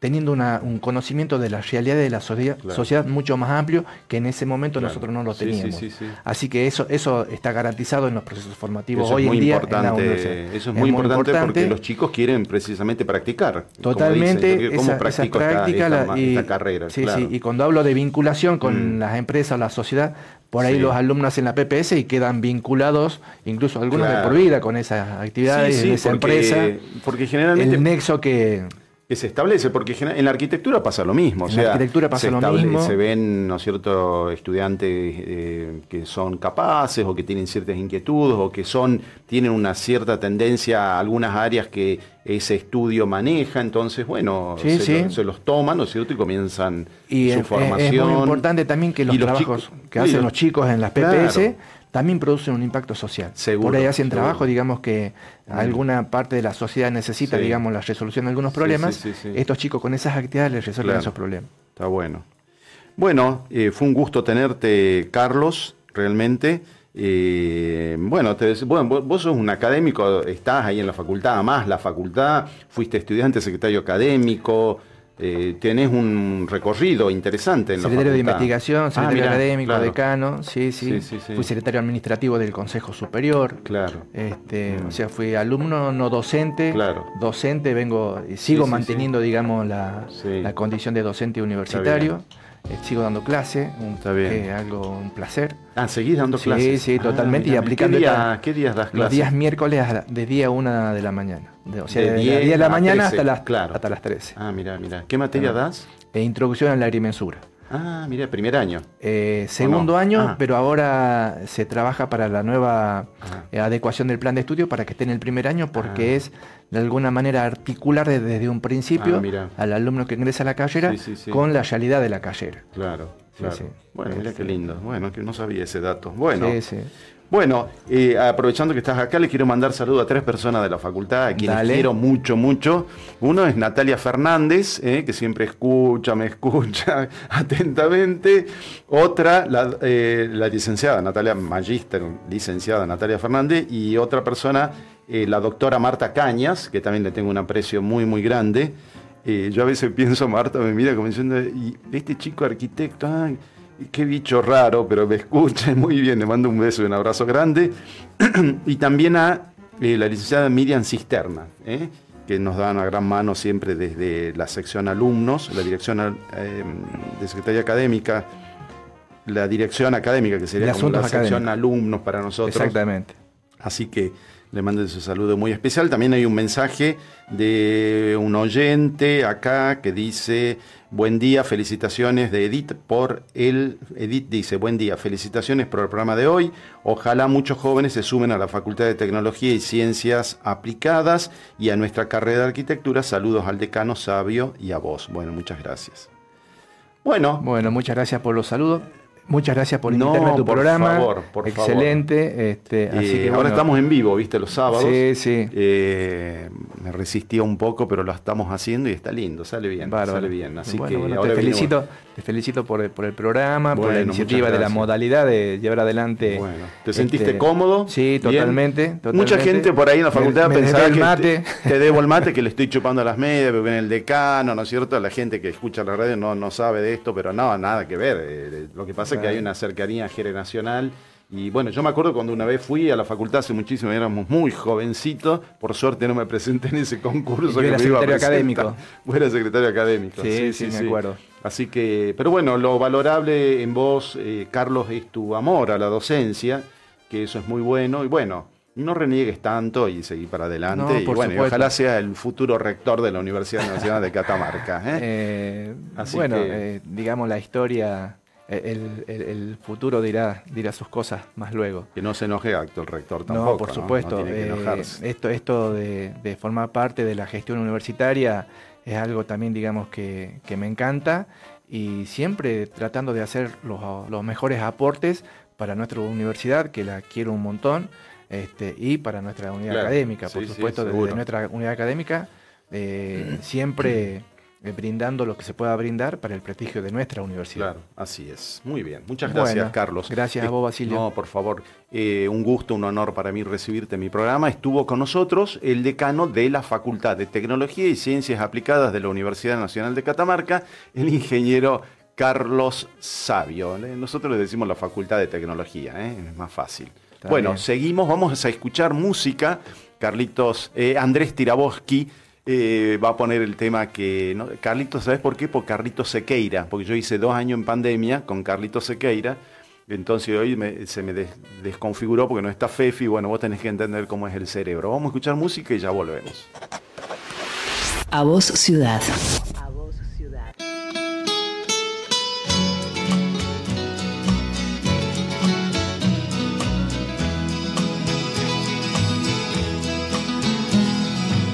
teniendo 0.02 0.32
un 0.32 0.80
conocimiento 0.80 1.38
de 1.38 1.48
la 1.48 1.60
realidad 1.60 1.94
de 1.94 2.10
la 2.10 2.20
sociedad, 2.20 3.06
mucho 3.06 3.36
más 3.36 3.50
amplio 3.50 3.84
que 4.08 4.16
en 4.16 4.26
ese 4.26 4.44
momento 4.44 4.80
nosotros 4.80 5.14
no 5.14 5.22
lo 5.22 5.32
teníamos. 5.32 5.80
Así 6.24 6.48
que 6.48 6.66
eso, 6.66 6.86
eso 6.88 7.24
está 7.28 7.52
garantizado 7.52 8.08
en 8.08 8.14
los 8.14 8.24
procesos 8.24 8.56
formativos 8.56 9.08
hoy 9.12 9.28
en 9.28 9.38
día 9.38 9.62
en 9.62 10.00
Eso 10.52 10.70
es, 10.70 10.76
muy, 10.76 10.88
importante, 10.88 11.32
porque 11.38 11.68
los 11.68 11.80
chicos 11.80 12.10
quieren 12.10 12.44
precisamente 12.46 13.04
practicar. 13.04 13.66
Totalmente, 13.80 14.74
esa, 14.74 14.98
práctica 14.98 16.04
esta, 16.16 16.46
carrera. 16.46 16.88
y 17.30 17.38
cuando 17.38 17.62
hablo 17.62 17.84
de 17.84 17.94
vinculación 17.94 18.58
con 18.58 18.96
mm. 18.96 18.98
las 18.98 19.16
empresas, 19.16 19.56
la 19.56 19.70
sociedad, 19.70 20.16
por 20.50 20.64
ahí 20.64 20.80
los 20.80 20.96
alumnos 20.96 21.38
en 21.38 21.44
la 21.44 21.54
PPS 21.54 21.92
y 21.92 22.04
quedan 22.04 22.40
vinculados, 22.40 23.20
incluso 23.44 23.80
algunos 23.80 24.08
de 24.08 24.16
por 24.16 24.34
vida, 24.34 24.60
con 24.60 24.76
esas 24.76 25.20
actividades, 25.20 25.80
esa 25.84 26.10
empresa. 26.10 26.70
Porque 27.04 27.28
generalmente. 27.28 27.76
El 27.76 27.84
nexo 27.84 28.20
que 28.20 28.66
que 29.08 29.16
se 29.16 29.26
establece, 29.26 29.70
porque 29.70 29.96
en 30.00 30.24
la 30.24 30.30
arquitectura 30.30 30.82
pasa 30.82 31.04
lo 31.04 31.12
mismo. 31.12 31.48
En 31.48 31.56
la 31.56 31.72
arquitectura 31.72 32.08
pasa 32.08 32.30
lo 32.30 32.52
mismo. 32.52 32.82
Se 32.82 32.96
ven, 32.96 33.46
¿no 33.46 33.56
es 33.56 33.62
cierto?, 33.62 34.30
estudiantes 34.30 34.88
eh, 34.90 35.80
que 35.88 36.06
son 36.06 36.38
capaces 36.38 37.04
o 37.04 37.14
que 37.14 37.22
tienen 37.22 37.46
ciertas 37.46 37.76
inquietudes 37.76 38.36
o 38.38 38.50
que 38.50 38.64
son, 38.64 39.02
tienen 39.26 39.50
una 39.50 39.74
cierta 39.74 40.18
tendencia 40.18 40.94
a 40.94 41.00
algunas 41.00 41.36
áreas 41.36 41.66
que 41.66 42.00
ese 42.24 42.54
estudio 42.54 43.06
maneja, 43.06 43.60
entonces, 43.60 44.06
bueno, 44.06 44.56
se, 44.58 45.24
los 45.24 45.44
toman, 45.44 45.76
¿no 45.76 45.84
es 45.84 45.90
cierto?, 45.90 46.14
y 46.14 46.16
comienzan 46.16 46.86
su 47.08 47.42
formación. 47.42 47.94
Es 47.94 48.14
muy 48.14 48.22
importante 48.22 48.64
también 48.64 48.92
que 48.92 49.04
los, 49.04 49.18
trabajos 49.18 49.70
que 49.90 49.98
hacen 49.98 50.22
los, 50.22 50.32
chicos 50.32 50.70
en 50.70 50.80
las 50.80 50.92
PPS 50.92 51.54
también 51.92 52.18
producen 52.18 52.54
un 52.54 52.62
impacto 52.62 52.94
social. 52.94 53.32
Por 53.60 53.76
ahí 53.76 53.84
hacen 53.84 54.08
trabajo, 54.08 54.46
digamos 54.46 54.80
que 54.80 55.12
alguna 55.46 56.10
parte 56.10 56.34
de 56.34 56.42
la 56.42 56.54
sociedad 56.54 56.90
necesita, 56.90 57.36
digamos, 57.36 57.72
la 57.72 57.82
resolución 57.82 58.24
de 58.24 58.30
algunos 58.30 58.52
problemas. 58.52 59.04
Estos 59.06 59.58
chicos 59.58 59.80
con 59.80 59.94
esas 59.94 60.16
actividades 60.16 60.52
les 60.52 60.66
resuelven 60.66 60.96
esos 60.96 61.12
problemas. 61.12 61.50
Está 61.68 61.86
bueno. 61.86 62.24
Bueno, 62.96 63.46
eh, 63.50 63.70
fue 63.70 63.88
un 63.88 63.94
gusto 63.94 64.24
tenerte, 64.24 65.08
Carlos, 65.10 65.76
realmente. 65.94 66.62
Eh, 66.94 67.96
bueno, 67.98 68.36
te, 68.36 68.52
bueno, 68.64 69.02
vos 69.02 69.22
sos 69.22 69.36
un 69.36 69.48
académico, 69.48 70.22
estás 70.22 70.66
ahí 70.66 70.80
en 70.80 70.86
la 70.86 70.92
facultad, 70.92 71.42
más 71.42 71.68
la 71.68 71.78
facultad, 71.78 72.46
fuiste 72.68 72.98
estudiante, 72.98 73.40
secretario 73.40 73.80
académico, 73.80 74.78
eh, 75.24 75.56
tenés 75.60 75.88
un 75.88 76.48
recorrido 76.50 77.08
interesante 77.08 77.74
en 77.74 77.80
Secretario 77.80 78.10
de 78.10 78.18
investigación, 78.18 78.86
ah, 78.86 78.90
secretario 78.90 79.24
académico, 79.24 79.78
decano, 79.78 80.42
sí, 80.42 80.72
sí, 80.72 81.00
Fui 81.00 81.44
secretario 81.44 81.78
administrativo 81.78 82.40
del 82.40 82.50
Consejo 82.50 82.92
Superior. 82.92 83.58
Claro. 83.62 84.02
Este, 84.12 84.78
O 84.84 84.90
sea, 84.90 85.08
fui 85.08 85.36
alumno, 85.36 85.92
no 85.92 86.10
docente. 86.10 86.72
Claro. 86.72 87.06
Docente, 87.20 87.72
vengo, 87.72 88.20
sigo 88.34 88.66
manteniendo, 88.66 89.20
digamos, 89.20 89.64
la, 89.64 90.08
la, 90.24 90.54
condición 90.54 90.92
de 90.92 91.02
docente 91.02 91.40
universitario. 91.40 92.24
Sigo 92.82 93.02
dando 93.02 93.22
clase, 93.22 93.72
un, 93.80 93.94
Está 93.94 94.12
bien. 94.12 94.50
algo, 94.50 94.88
un 94.88 95.10
placer. 95.10 95.56
Ah, 95.74 95.88
¿seguís 95.88 96.16
dando 96.16 96.38
clases? 96.38 96.82
Sí, 96.82 96.92
sí, 96.92 96.98
totalmente. 96.98 97.48
y 97.48 97.56
aplicando. 97.56 97.98
¿Qué, 98.40 98.52
días 98.52 98.74
das 98.74 98.90
clases? 98.90 98.98
Los 98.98 99.10
días 99.10 99.32
miércoles 99.32 99.84
de 100.08 100.26
día 100.26 100.50
una 100.50 100.92
de 100.94 101.02
la 101.02 101.12
mañana. 101.12 101.52
De, 101.64 101.80
o 101.80 101.88
sea, 101.88 102.02
de, 102.02 102.18
10 102.18 102.48
de 102.50 102.58
la 102.58 102.68
mañana 102.68 103.06
hasta, 103.06 103.22
las, 103.22 103.42
hasta 103.48 103.88
las 103.88 104.02
13. 104.02 104.34
Ah, 104.36 104.52
mira, 104.52 104.78
mira. 104.78 105.04
¿Qué 105.06 105.16
materia 105.16 105.52
das? 105.52 105.86
Eh, 106.12 106.22
introducción 106.22 106.70
a 106.70 106.76
la 106.76 106.86
agrimensura. 106.86 107.38
Ah, 107.72 108.06
mira, 108.08 108.28
primer 108.28 108.54
año. 108.54 108.82
Eh, 109.00 109.46
segundo 109.48 109.96
año, 109.96 110.20
ah. 110.20 110.36
pero 110.38 110.56
ahora 110.56 111.40
se 111.46 111.64
trabaja 111.64 112.10
para 112.10 112.28
la 112.28 112.42
nueva 112.42 113.06
eh, 113.50 113.60
adecuación 113.60 114.08
del 114.08 114.18
plan 114.18 114.34
de 114.34 114.42
estudio 114.42 114.68
para 114.68 114.84
que 114.84 114.92
esté 114.92 115.04
en 115.04 115.10
el 115.10 115.18
primer 115.18 115.48
año 115.48 115.72
porque 115.72 116.12
ah. 116.12 116.16
es 116.16 116.32
de 116.70 116.78
alguna 116.78 117.10
manera 117.10 117.44
articular 117.44 118.06
desde, 118.06 118.48
un 118.48 118.60
principio 118.60 119.22
ah, 119.38 119.48
al 119.56 119.72
alumno 119.72 120.06
que 120.06 120.14
ingresa 120.14 120.42
a 120.42 120.46
la 120.46 120.54
carrera 120.54 120.94
con 121.30 121.52
la 121.52 121.62
realidad 121.62 122.02
de 122.02 122.10
la 122.10 122.20
carrera. 122.20 122.62
Claro, 122.74 123.08
claro. 123.38 123.70
Bueno, 123.94 124.16
mira 124.16 124.34
qué 124.34 124.44
lindo. 124.44 124.74
Bueno, 124.76 125.10
que 125.10 125.22
no 125.22 125.32
sabía 125.32 125.64
ese 125.64 125.80
dato. 125.80 126.10
Bueno, 126.10 126.48
bueno, 127.32 127.70
eh, 127.88 128.18
aprovechando 128.18 128.74
que 128.74 128.80
estás 128.80 128.98
acá, 128.98 129.18
le 129.18 129.26
quiero 129.26 129.46
mandar 129.46 129.72
saludo 129.72 130.02
a 130.02 130.06
tres 130.06 130.22
personas 130.22 130.62
de 130.62 130.68
la 130.68 130.78
facultad, 130.78 131.28
a 131.28 131.34
quienes 131.34 131.66
quiero 131.66 131.94
mucho, 131.94 132.36
mucho. 132.36 132.86
Uno 133.22 133.46
es 133.46 133.56
Natalia 133.56 133.96
Fernández, 133.96 134.78
eh, 134.84 135.02
que 135.06 135.14
siempre 135.14 135.46
escucha, 135.46 136.14
me 136.14 136.26
escucha 136.26 137.08
atentamente. 137.30 138.44
Otra, 138.86 139.46
eh, 139.80 140.28
la, 140.30 140.48
licenciada 140.48 141.00
Natalia 141.00 141.34
Magister, 141.34 142.02
licenciada 142.28 142.84
Natalia 142.84 143.18
Fernández. 143.18 143.66
Y 143.70 143.96
otra 143.96 144.22
persona, 144.22 144.70
la 145.08 145.40
doctora 145.40 145.78
Marta 145.78 146.12
Cañas, 146.12 146.68
que 146.68 146.82
también 146.82 147.02
le 147.02 147.12
tengo 147.12 147.30
un 147.30 147.38
aprecio 147.38 147.80
muy, 147.80 148.04
muy 148.04 148.20
grande. 148.20 148.74
yo 149.24 149.62
a 149.62 149.66
veces 149.66 149.90
pienso, 149.96 150.28
Marta 150.28 150.58
me 150.58 150.74
mira 150.74 150.94
como 150.94 151.06
diciendo, 151.06 151.40
y 151.40 151.78
este 151.92 152.14
chico 152.14 152.44
arquitecto, 152.44 153.06
ay, 153.06 153.38
qué 153.90 154.04
bicho 154.04 154.42
raro, 154.42 154.86
pero 154.86 155.06
me 155.06 155.16
escucha 155.16 155.74
muy 155.76 156.00
bien, 156.00 156.18
le 156.18 156.26
mando 156.26 156.48
un 156.48 156.58
beso 156.58 156.82
y 156.82 156.86
un 156.86 156.92
abrazo 156.92 157.26
grande. 157.26 157.72
y 158.66 158.76
también 158.76 159.16
a 159.16 159.52
eh, 159.80 159.96
la 159.96 160.06
licenciada 160.06 160.48
Miriam 160.48 160.84
Cisterna, 160.84 161.46
eh, 161.66 161.88
que 162.26 162.38
nos 162.38 162.56
da 162.56 162.70
una 162.70 162.84
gran 162.84 163.04
mano 163.04 163.34
siempre 163.34 163.74
desde 163.74 164.32
la 164.34 164.46
sección 164.46 164.88
alumnos, 164.88 165.54
la 165.54 165.62
dirección 165.62 166.18
eh, 166.36 166.62
de 167.20 167.28
Secretaría 167.28 167.62
Académica, 167.62 168.24
la 169.26 169.48
dirección 169.48 169.94
académica, 169.94 170.38
que 170.38 170.46
sería 170.46 170.72
como 170.72 170.90
la 170.90 171.08
sección 171.08 171.48
alumnos 171.48 172.00
para 172.00 172.22
nosotros. 172.22 172.56
Exactamente. 172.56 173.14
Así 173.60 173.86
que 173.86 174.12
le 174.52 174.62
mando 174.62 174.82
ese 174.82 175.00
saludo 175.00 175.36
muy 175.36 175.52
especial. 175.52 175.88
También 175.88 176.12
hay 176.12 176.26
un 176.26 176.34
mensaje 176.34 176.98
de 177.30 178.16
un 178.20 178.34
oyente 178.34 179.24
acá 179.24 179.80
que 179.80 179.92
dice, 179.92 180.58
buen 180.92 181.18
día, 181.18 181.42
felicitaciones 181.42 182.30
de 182.30 182.44
Edith 182.44 182.74
por 182.74 183.24
el... 183.34 183.78
Edith 183.96 184.28
dice, 184.28 184.56
buen 184.56 184.78
día, 184.78 184.96
felicitaciones 184.96 185.66
por 185.66 185.80
el 185.80 185.88
programa 185.88 186.14
de 186.14 186.26
hoy. 186.26 186.52
Ojalá 186.84 187.26
muchos 187.26 187.58
jóvenes 187.58 187.94
se 187.94 188.02
sumen 188.02 188.30
a 188.30 188.38
la 188.38 188.46
Facultad 188.46 188.84
de 188.84 188.94
Tecnología 188.94 189.52
y 189.52 189.60
Ciencias 189.60 190.38
Aplicadas 190.44 191.32
y 191.58 191.70
a 191.70 191.76
nuestra 191.76 192.08
carrera 192.08 192.40
de 192.40 192.46
arquitectura. 192.46 193.02
Saludos 193.02 193.46
al 193.46 193.58
decano 193.58 193.96
Sabio 193.96 194.54
y 194.60 194.72
a 194.72 194.78
vos. 194.78 195.08
Bueno, 195.10 195.32
muchas 195.32 195.60
gracias. 195.62 196.10
Bueno. 197.02 197.40
Bueno, 197.42 197.70
muchas 197.70 197.96
gracias 197.96 198.20
por 198.20 198.34
los 198.34 198.46
saludos. 198.46 198.82
Muchas 199.28 199.54
gracias 199.54 199.80
por 199.80 199.92
invitarme 199.92 200.30
a 200.30 200.34
tu 200.34 200.44
por 200.44 200.54
programa. 200.56 200.96
Favor, 200.96 201.22
por 201.32 201.48
Excelente. 201.48 202.50
Este, 202.50 202.88
así 202.88 203.28
ahora 203.28 203.50
estamos 203.50 203.78
en 203.78 203.88
vivo, 203.88 204.16
¿viste? 204.16 204.38
Los 204.38 204.50
sábados. 204.50 204.84
Sí, 204.84 205.14
sí. 205.14 205.48
Eh, 205.52 206.50
me 206.82 206.92
resistía 206.92 207.42
un 207.42 207.56
poco, 207.56 207.86
pero 207.86 208.02
lo 208.02 208.12
estamos 208.12 208.50
haciendo 208.50 208.88
y 208.88 208.92
está 208.92 209.12
lindo, 209.12 209.44
sale 209.44 209.68
bien. 209.68 209.90
Sale 209.90 210.28
bien. 210.28 210.58
Así 210.58 210.78
que 210.78 210.96
te, 210.96 211.34
felicito, 211.34 211.84
te 212.16 212.22
felicito 212.22 212.64
por 212.64 212.82
el, 212.82 212.90
por 212.90 213.04
el 213.04 213.12
programa, 213.12 213.76
por 213.76 213.92
la 213.92 214.00
iniciativa 214.00 214.50
de 214.50 214.58
la 214.58 214.68
modalidad 214.68 215.24
de 215.24 215.58
llevar 215.60 215.80
adelante. 215.80 216.38
Bueno, 216.38 216.66
¿te 216.84 216.92
sentiste 216.92 217.26
este, 217.26 217.38
cómodo? 217.38 217.86
Sí, 217.88 218.18
totalmente, 218.22 218.98
Mucha 219.12 219.38
gente 219.38 219.72
por 219.72 219.88
ahí 219.88 219.98
en 219.98 220.04
la 220.04 220.10
facultad 220.10 220.50
pensaba 220.50 221.16
que 221.16 221.42
te, 221.62 221.78
debo 221.78 222.00
el 222.00 222.06
mate, 222.06 222.32
que 222.32 222.42
le 222.42 222.48
estoy 222.48 222.68
chupando 222.68 223.02
a 223.02 223.04
las 223.04 223.18
medias, 223.18 223.50
porque 223.50 223.62
viene 223.62 223.78
el 223.78 223.88
decano, 223.88 224.54
¿no 224.54 224.62
es 224.62 224.68
cierto? 224.68 224.98
La 224.98 225.10
gente 225.10 225.40
que 225.40 225.48
escucha 225.48 225.84
la 225.84 225.96
radio 225.96 226.16
no, 226.16 226.34
no 226.34 226.50
sabe 226.50 226.82
de 226.82 226.94
esto, 226.94 227.14
pero 227.14 227.32
no, 227.32 227.56
nada 227.56 227.86
que 227.86 227.96
ver. 227.96 228.18
Eh, 228.20 228.66
lo 228.74 228.84
que 228.84 228.94
pasa 228.94 229.11
que 229.20 229.28
hay 229.28 229.38
una 229.38 229.54
cercanía 229.54 230.08
generacional. 230.08 230.92
Y 231.34 231.48
bueno, 231.48 231.70
yo 231.70 231.82
me 231.82 231.88
acuerdo 231.88 232.12
cuando 232.12 232.32
una 232.34 232.44
vez 232.44 232.60
fui 232.60 232.90
a 232.90 232.96
la 232.96 233.06
facultad 233.06 233.38
hace 233.38 233.54
muchísimo, 233.54 233.90
éramos 233.90 234.28
muy 234.28 234.50
jovencitos, 234.50 235.40
por 235.58 235.74
suerte 235.74 236.06
no 236.06 236.14
me 236.14 236.26
presenté 236.26 236.68
en 236.68 236.76
ese 236.76 237.00
concurso. 237.00 237.58
que 237.58 237.68
era 237.68 237.78
secretario 237.78 238.16
académico. 238.16 238.76
Era 239.14 239.30
secretario 239.30 239.68
académico. 239.68 240.20
Sí, 240.20 240.52
sí, 240.52 240.66
me 240.66 240.86
acuerdo. 240.86 241.16
Así 241.42 241.68
que, 241.68 242.14
pero 242.18 242.30
bueno, 242.30 242.58
lo 242.58 242.78
valorable 242.78 243.62
en 243.62 243.72
vos, 243.72 244.16
eh, 244.20 244.46
Carlos, 244.50 244.90
es 244.90 245.10
tu 245.10 245.34
amor 245.34 245.70
a 245.70 245.78
la 245.78 245.86
docencia, 245.86 246.62
que 247.08 247.22
eso 247.22 247.38
es 247.38 247.48
muy 247.48 247.62
bueno. 247.62 248.04
Y 248.04 248.08
bueno, 248.08 248.46
no 248.74 248.94
reniegues 248.94 249.40
tanto 249.40 249.88
y 249.88 250.02
seguir 250.02 250.28
para 250.28 250.46
adelante. 250.46 251.02
y 251.02 251.04
bueno, 251.06 251.42
ojalá 251.42 251.70
sea 251.70 251.98
el 251.98 252.14
futuro 252.14 252.58
rector 252.58 253.00
de 253.00 253.10
la 253.10 253.20
Universidad 253.20 253.66
Nacional 253.66 254.02
de 254.02 254.12
Catamarca. 254.12 254.82
¿eh? 254.84 254.98
Eh, 255.02 255.74
bueno, 256.12 256.36
digamos 256.84 257.28
la 257.28 257.38
historia 257.38 258.18
el, 258.58 259.58
futuro 259.62 260.02
dirá, 260.02 260.42
dirá 260.52 260.72
sus 260.72 260.88
cosas 260.88 261.22
más 261.36 261.54
luego. 261.54 261.86
Que 261.94 262.02
no 262.02 262.14
se 262.14 262.26
enoje 262.26 262.54
acto 262.54 262.82
el 262.82 262.86
rector 262.86 263.24
tampoco. 263.24 263.50
No, 263.52 263.56
por 263.56 263.72
supuesto. 263.72 264.26
Eh, 264.26 264.52
esto 265.02 265.28
esto 265.28 265.72
de, 265.72 266.36
formar 266.38 266.70
parte 266.70 267.04
de 267.04 267.14
la 267.14 267.26
gestión 267.26 267.58
universitaria 267.58 268.46
es 268.84 268.96
algo 268.96 269.24
también, 269.24 269.52
digamos, 269.52 269.88
que, 269.88 270.40
me 270.56 270.66
encanta 270.66 271.26
y 271.68 272.04
siempre 272.06 272.66
tratando 272.66 273.14
de 273.14 273.22
hacer 273.22 273.50
los, 273.62 274.22
mejores 274.22 274.60
aportes 274.60 275.24
para 275.56 275.74
nuestra 275.74 276.00
universidad, 276.00 276.70
que 276.70 276.84
la 276.84 277.00
quiero 277.00 277.32
un 277.32 277.42
montón, 277.42 277.88
este, 278.28 278.74
y 278.76 278.98
para 278.98 279.22
nuestra 279.22 279.52
unidad 279.52 279.80
académica, 279.80 280.28
por 280.28 280.46
supuesto, 280.46 280.84
desde 280.84 281.14
nuestra 281.14 281.48
unidad 281.48 281.72
académica, 281.72 282.28
eh, 282.70 283.38
siempre 283.42 284.22
brindando 284.70 285.26
lo 285.26 285.36
que 285.36 285.42
se 285.42 285.54
pueda 285.54 285.74
brindar 285.74 286.18
para 286.18 286.34
el 286.34 286.40
prestigio 286.40 286.82
de 286.82 286.92
nuestra 286.92 287.22
universidad. 287.22 287.72
Claro, 287.72 287.80
así 287.96 288.30
es. 288.30 288.60
Muy 288.62 288.84
bien. 288.84 289.02
Muchas 289.08 289.32
gracias, 289.32 289.70
Carlos. 289.72 290.08
Gracias 290.08 290.46
a 290.46 290.50
vos, 290.50 290.62
Basilio. 290.62 290.94
No, 290.94 291.10
por 291.10 291.26
favor. 291.26 291.64
Eh, 291.90 292.28
un 292.30 292.44
gusto, 292.44 292.76
un 292.76 292.84
honor 292.84 293.12
para 293.12 293.32
mí 293.32 293.42
recibirte 293.42 293.96
en 293.96 294.00
mi 294.00 294.08
programa. 294.08 294.48
Estuvo 294.48 294.86
con 294.86 295.00
nosotros 295.00 295.58
el 295.62 295.82
decano 295.82 296.28
de 296.28 296.48
la 296.48 296.62
Facultad 296.62 297.16
de 297.16 297.26
Tecnología 297.26 297.88
y 297.88 297.96
Ciencias 297.96 298.40
Aplicadas 298.40 298.92
de 298.92 299.00
la 299.00 299.08
Universidad 299.08 299.58
Nacional 299.58 299.96
de 299.96 300.04
Catamarca, 300.04 300.62
el 300.94 301.08
ingeniero 301.08 301.82
Carlos 302.14 302.88
Sabio. 303.00 303.78
Nosotros 303.78 304.32
le 304.32 304.38
decimos 304.38 304.68
la 304.68 304.76
Facultad 304.76 305.18
de 305.18 305.26
Tecnología, 305.26 305.94
¿eh? 306.06 306.14
es 306.28 306.36
más 306.36 306.52
fácil. 306.52 306.88
bueno, 307.28 307.56
seguimos, 307.56 308.06
vamos 308.06 308.44
a 308.44 308.48
escuchar 308.48 308.94
música. 308.94 309.58
Carlitos, 309.98 310.72
Andrés 310.98 311.32
Tiraboski 311.32 312.08
eh, 312.46 312.98
va 313.02 313.10
a 313.10 313.16
poner 313.16 313.42
el 313.42 313.56
tema 313.56 313.92
que. 313.92 314.34
¿no? 314.36 314.48
Carlitos, 314.60 315.04
¿sabes 315.04 315.20
por 315.20 315.36
qué? 315.36 315.48
Por 315.48 315.64
Carlitos 315.64 316.08
Sequeira, 316.08 316.66
porque 316.68 316.84
yo 316.84 316.94
hice 316.94 317.18
dos 317.18 317.34
años 317.34 317.58
en 317.58 317.64
pandemia 317.64 318.26
con 318.26 318.42
Carlitos 318.42 318.84
Sequeira. 318.84 319.36
Entonces 319.88 320.38
hoy 320.38 320.56
se 320.86 321.02
me 321.02 321.12
desconfiguró 321.62 322.28
porque 322.28 322.42
no 322.42 322.48
está 322.48 322.68
Fefi. 322.68 323.06
Bueno, 323.06 323.28
vos 323.28 323.40
tenés 323.40 323.60
que 323.60 323.68
entender 323.68 324.06
cómo 324.06 324.26
es 324.28 324.34
el 324.34 324.46
cerebro. 324.46 324.90
Vamos 324.90 325.04
a 325.04 325.08
escuchar 325.08 325.34
música 325.34 325.74
y 325.74 325.78
ya 325.78 325.90
volvemos. 325.90 326.48
A 328.10 328.22
Voz 328.22 328.44
Ciudad. 328.44 329.00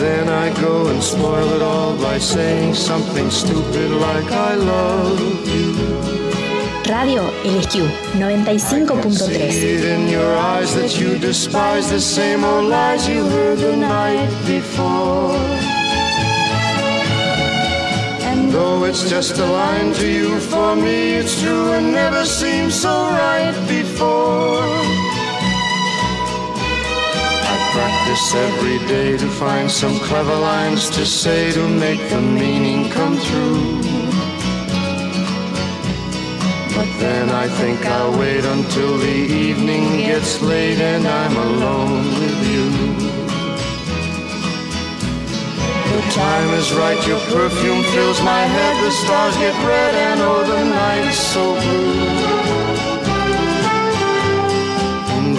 Then 0.00 0.30
I 0.30 0.48
go 0.60 0.86
and 0.88 1.02
spoil 1.02 1.48
it 1.56 1.62
all 1.62 1.94
by 1.98 2.16
saying 2.16 2.74
something 2.74 3.30
stupid 3.30 3.90
like 3.90 4.30
I 4.32 4.54
love 4.54 5.20
you. 5.46 5.70
Radio 6.88 7.30
see 7.60 7.80
95.3. 8.18 9.28
it 9.30 9.84
in 9.84 10.08
your 10.08 10.34
eyes 10.36 10.74
that 10.74 10.98
you 10.98 11.18
despise 11.18 11.90
the 11.90 12.00
same 12.00 12.44
old 12.44 12.64
lies 12.64 13.06
you 13.06 13.22
heard 13.28 13.58
the 13.58 13.76
night 13.76 14.30
before. 14.46 15.36
And 18.30 18.50
though 18.50 18.84
it's 18.84 19.08
just 19.08 19.38
a 19.38 19.46
line 19.46 19.92
to 19.94 20.08
you, 20.08 20.40
for 20.40 20.74
me 20.74 21.14
it's 21.20 21.40
true 21.42 21.72
and 21.72 21.92
never 21.92 22.24
seemed 22.24 22.72
so 22.72 22.94
right 23.10 23.54
before. 23.68 24.89
Practice 28.10 28.34
every 28.34 28.78
day 28.88 29.16
to 29.16 29.26
find 29.28 29.70
some 29.70 29.96
clever 30.00 30.34
lines 30.34 30.90
to 30.90 31.06
say 31.06 31.52
to 31.52 31.68
make 31.68 32.00
the 32.10 32.20
meaning 32.20 32.90
come 32.90 33.16
true. 33.18 33.80
But 36.74 36.88
then 36.98 37.30
I 37.30 37.46
think 37.48 37.84
I'll 37.86 38.18
wait 38.18 38.44
until 38.44 38.98
the 38.98 39.18
evening 39.46 39.98
gets 39.98 40.42
late 40.42 40.80
and 40.80 41.06
I'm 41.06 41.36
alone 41.36 42.04
with 42.18 42.40
you. 42.52 42.66
The 45.92 46.02
time 46.12 46.50
is 46.54 46.72
right, 46.72 47.00
your 47.06 47.20
perfume 47.20 47.82
fills 47.94 48.20
my 48.22 48.42
head, 48.42 48.84
the 48.84 48.90
stars 48.90 49.36
get 49.36 49.54
red 49.66 49.94
and 49.94 50.20
oh 50.20 50.44
the 50.44 50.64
night 50.64 51.10
is 51.10 51.18
so 51.18 51.54
blue. 51.60 52.49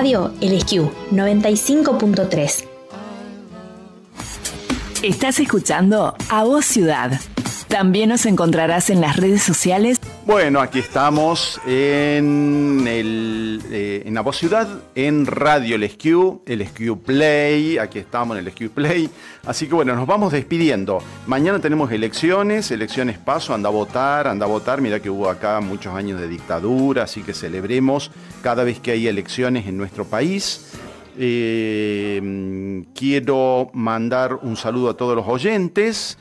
Radio 0.00 0.32
LSQ 0.40 1.12
95.3. 1.12 2.64
Estás 5.02 5.38
escuchando 5.40 6.14
A 6.30 6.42
Voz 6.44 6.64
Ciudad. 6.64 7.20
También 7.68 8.08
nos 8.08 8.24
encontrarás 8.24 8.88
en 8.88 9.02
las 9.02 9.18
redes 9.18 9.42
sociales 9.42 10.00
Bueno, 10.26 10.60
aquí 10.60 10.80
estamos 10.80 11.58
en, 11.66 12.86
el, 12.86 13.62
eh, 13.70 14.02
en 14.04 14.32
Ciudad, 14.32 14.68
en 14.94 15.24
Radio 15.24 15.76
El 15.76 15.88
SQ, 15.88 16.42
el 16.46 16.66
SQ 16.66 16.98
Play, 17.04 17.78
aquí 17.78 17.98
estamos 17.98 18.38
en 18.38 18.46
el 18.46 18.70
Play. 18.70 19.08
Así 19.46 19.66
que 19.66 19.74
bueno, 19.74 19.96
nos 19.96 20.06
vamos 20.06 20.32
despidiendo. 20.32 20.98
Mañana 21.26 21.58
tenemos 21.58 21.90
elecciones, 21.90 22.70
elecciones 22.70 23.18
paso, 23.18 23.54
anda 23.54 23.70
a 23.70 23.72
votar, 23.72 24.28
anda 24.28 24.44
a 24.44 24.48
votar. 24.48 24.82
Mira 24.82 25.00
que 25.00 25.08
hubo 25.08 25.28
acá 25.28 25.58
muchos 25.60 25.94
años 25.94 26.20
de 26.20 26.28
dictadura, 26.28 27.04
así 27.04 27.22
que 27.22 27.32
celebremos 27.32 28.10
cada 28.42 28.62
vez 28.62 28.78
que 28.78 28.92
hay 28.92 29.08
elecciones 29.08 29.66
en 29.66 29.78
nuestro 29.78 30.04
país. 30.04 30.74
Eh, 31.18 32.84
quiero 32.94 33.70
mandar 33.72 34.34
un 34.42 34.56
saludo 34.56 34.90
a 34.90 34.96
todos 34.96 35.16
los 35.16 35.26
oyentes 35.26 36.18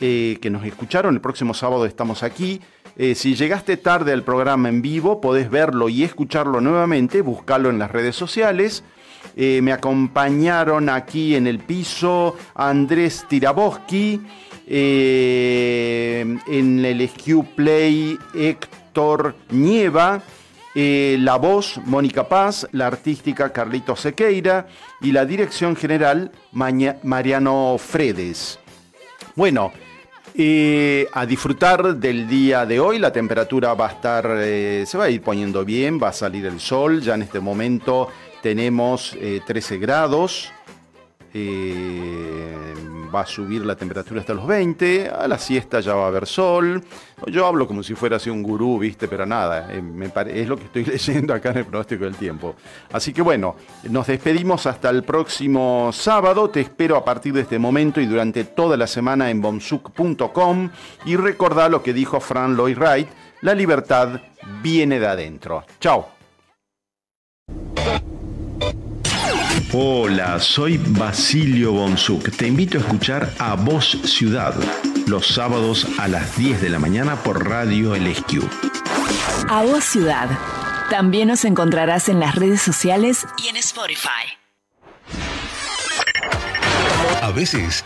eh, 0.00 0.36
que 0.42 0.50
nos 0.50 0.64
escucharon. 0.64 1.14
El 1.14 1.20
próximo 1.20 1.54
sábado 1.54 1.86
estamos 1.86 2.22
aquí. 2.22 2.60
Eh, 2.98 3.14
si 3.14 3.34
llegaste 3.34 3.76
tarde 3.76 4.12
al 4.12 4.22
programa 4.22 4.70
en 4.70 4.80
vivo, 4.80 5.20
podés 5.20 5.50
verlo 5.50 5.90
y 5.90 6.02
escucharlo 6.02 6.62
nuevamente, 6.62 7.20
buscarlo 7.20 7.68
en 7.68 7.78
las 7.78 7.90
redes 7.90 8.16
sociales. 8.16 8.84
Eh, 9.36 9.60
me 9.62 9.72
acompañaron 9.72 10.88
aquí 10.88 11.34
en 11.34 11.46
el 11.46 11.58
piso 11.58 12.36
Andrés 12.54 13.26
Tiraboski, 13.28 14.22
eh, 14.66 16.38
en 16.46 16.84
el 16.84 17.06
SQ 17.06 17.54
Play 17.54 18.18
Héctor 18.34 19.36
Nieva, 19.50 20.22
la 20.74 21.36
voz 21.36 21.80
Mónica 21.86 22.28
Paz, 22.28 22.66
la 22.72 22.86
artística 22.86 23.50
Carlito 23.50 23.96
Sequeira 23.96 24.66
y 25.00 25.12
la 25.12 25.24
dirección 25.24 25.74
general 25.74 26.32
Mariano 26.52 27.76
Fredes. 27.78 28.58
Bueno, 29.34 29.72
eh, 30.38 31.08
a 31.12 31.24
disfrutar 31.26 31.96
del 31.96 32.28
día 32.28 32.66
de 32.66 32.78
hoy, 32.78 32.98
la 32.98 33.12
temperatura 33.12 33.74
va 33.74 33.88
a 33.88 33.92
estar, 33.92 34.36
eh, 34.38 34.84
se 34.86 34.98
va 34.98 35.04
a 35.04 35.10
ir 35.10 35.22
poniendo 35.22 35.64
bien, 35.64 35.98
va 36.02 36.08
a 36.08 36.12
salir 36.12 36.46
el 36.46 36.60
sol, 36.60 37.00
ya 37.00 37.14
en 37.14 37.22
este 37.22 37.40
momento 37.40 38.08
tenemos 38.42 39.16
eh, 39.20 39.40
13 39.46 39.78
grados, 39.78 40.52
eh, 41.34 42.74
va 43.14 43.20
a 43.20 43.26
subir 43.26 43.64
la 43.64 43.76
temperatura 43.76 44.20
hasta 44.20 44.34
los 44.34 44.46
20, 44.46 45.08
a 45.08 45.26
la 45.28 45.38
siesta 45.38 45.80
ya 45.80 45.94
va 45.94 46.04
a 46.04 46.08
haber 46.08 46.26
sol, 46.26 46.82
yo 47.26 47.46
hablo 47.46 47.66
como 47.66 47.82
si 47.82 47.94
fuera 47.94 48.16
así 48.16 48.30
un 48.30 48.42
gurú, 48.42 48.78
viste, 48.78 49.08
pero 49.08 49.24
nada, 49.26 49.68
eh, 49.72 49.82
es 50.34 50.48
lo 50.48 50.56
que 50.56 50.64
estoy 50.64 50.84
leyendo 50.86 51.34
acá 51.34 51.50
en 51.50 51.58
el 51.58 51.64
pronóstico 51.64 52.04
del 52.04 52.16
tiempo. 52.16 52.56
Así 52.92 53.12
que 53.12 53.22
bueno, 53.22 53.56
nos 53.90 54.06
despedimos 54.06 54.66
hasta 54.66 54.90
el 54.90 55.02
próximo 55.02 55.90
sábado, 55.92 56.50
te 56.50 56.60
espero 56.60 56.96
a 56.96 57.04
partir 57.04 57.32
de 57.32 57.42
este 57.42 57.58
momento 57.58 58.00
y 58.00 58.06
durante 58.06 58.44
toda 58.44 58.76
la 58.76 58.86
semana 58.86 59.30
en 59.30 59.40
bomsuk.com 59.40 60.70
y 61.04 61.16
recordá 61.16 61.68
lo 61.68 61.82
que 61.82 61.92
dijo 61.92 62.20
Fran 62.20 62.56
Lloyd 62.56 62.78
Wright, 62.78 63.08
la 63.42 63.54
libertad 63.54 64.20
viene 64.62 64.98
de 64.98 65.06
adentro. 65.06 65.64
Chao. 65.80 66.16
Hola, 69.72 70.38
soy 70.38 70.78
Basilio 70.78 71.72
Bonsuk. 71.72 72.30
Te 72.36 72.46
invito 72.46 72.78
a 72.78 72.82
escuchar 72.82 73.32
A 73.40 73.54
Voz 73.56 73.98
Ciudad 74.04 74.54
los 75.08 75.26
sábados 75.26 75.88
a 75.98 76.06
las 76.06 76.36
10 76.36 76.62
de 76.62 76.68
la 76.68 76.78
mañana 76.78 77.16
por 77.16 77.48
Radio 77.48 77.96
LSQ. 77.96 78.44
A 79.48 79.62
Voz 79.62 79.84
Ciudad. 79.84 80.30
También 80.88 81.28
nos 81.28 81.44
encontrarás 81.44 82.08
en 82.08 82.20
las 82.20 82.36
redes 82.36 82.62
sociales 82.62 83.26
y 83.44 83.48
en 83.48 83.56
Spotify. 83.56 84.36
A 87.20 87.32
veces 87.32 87.82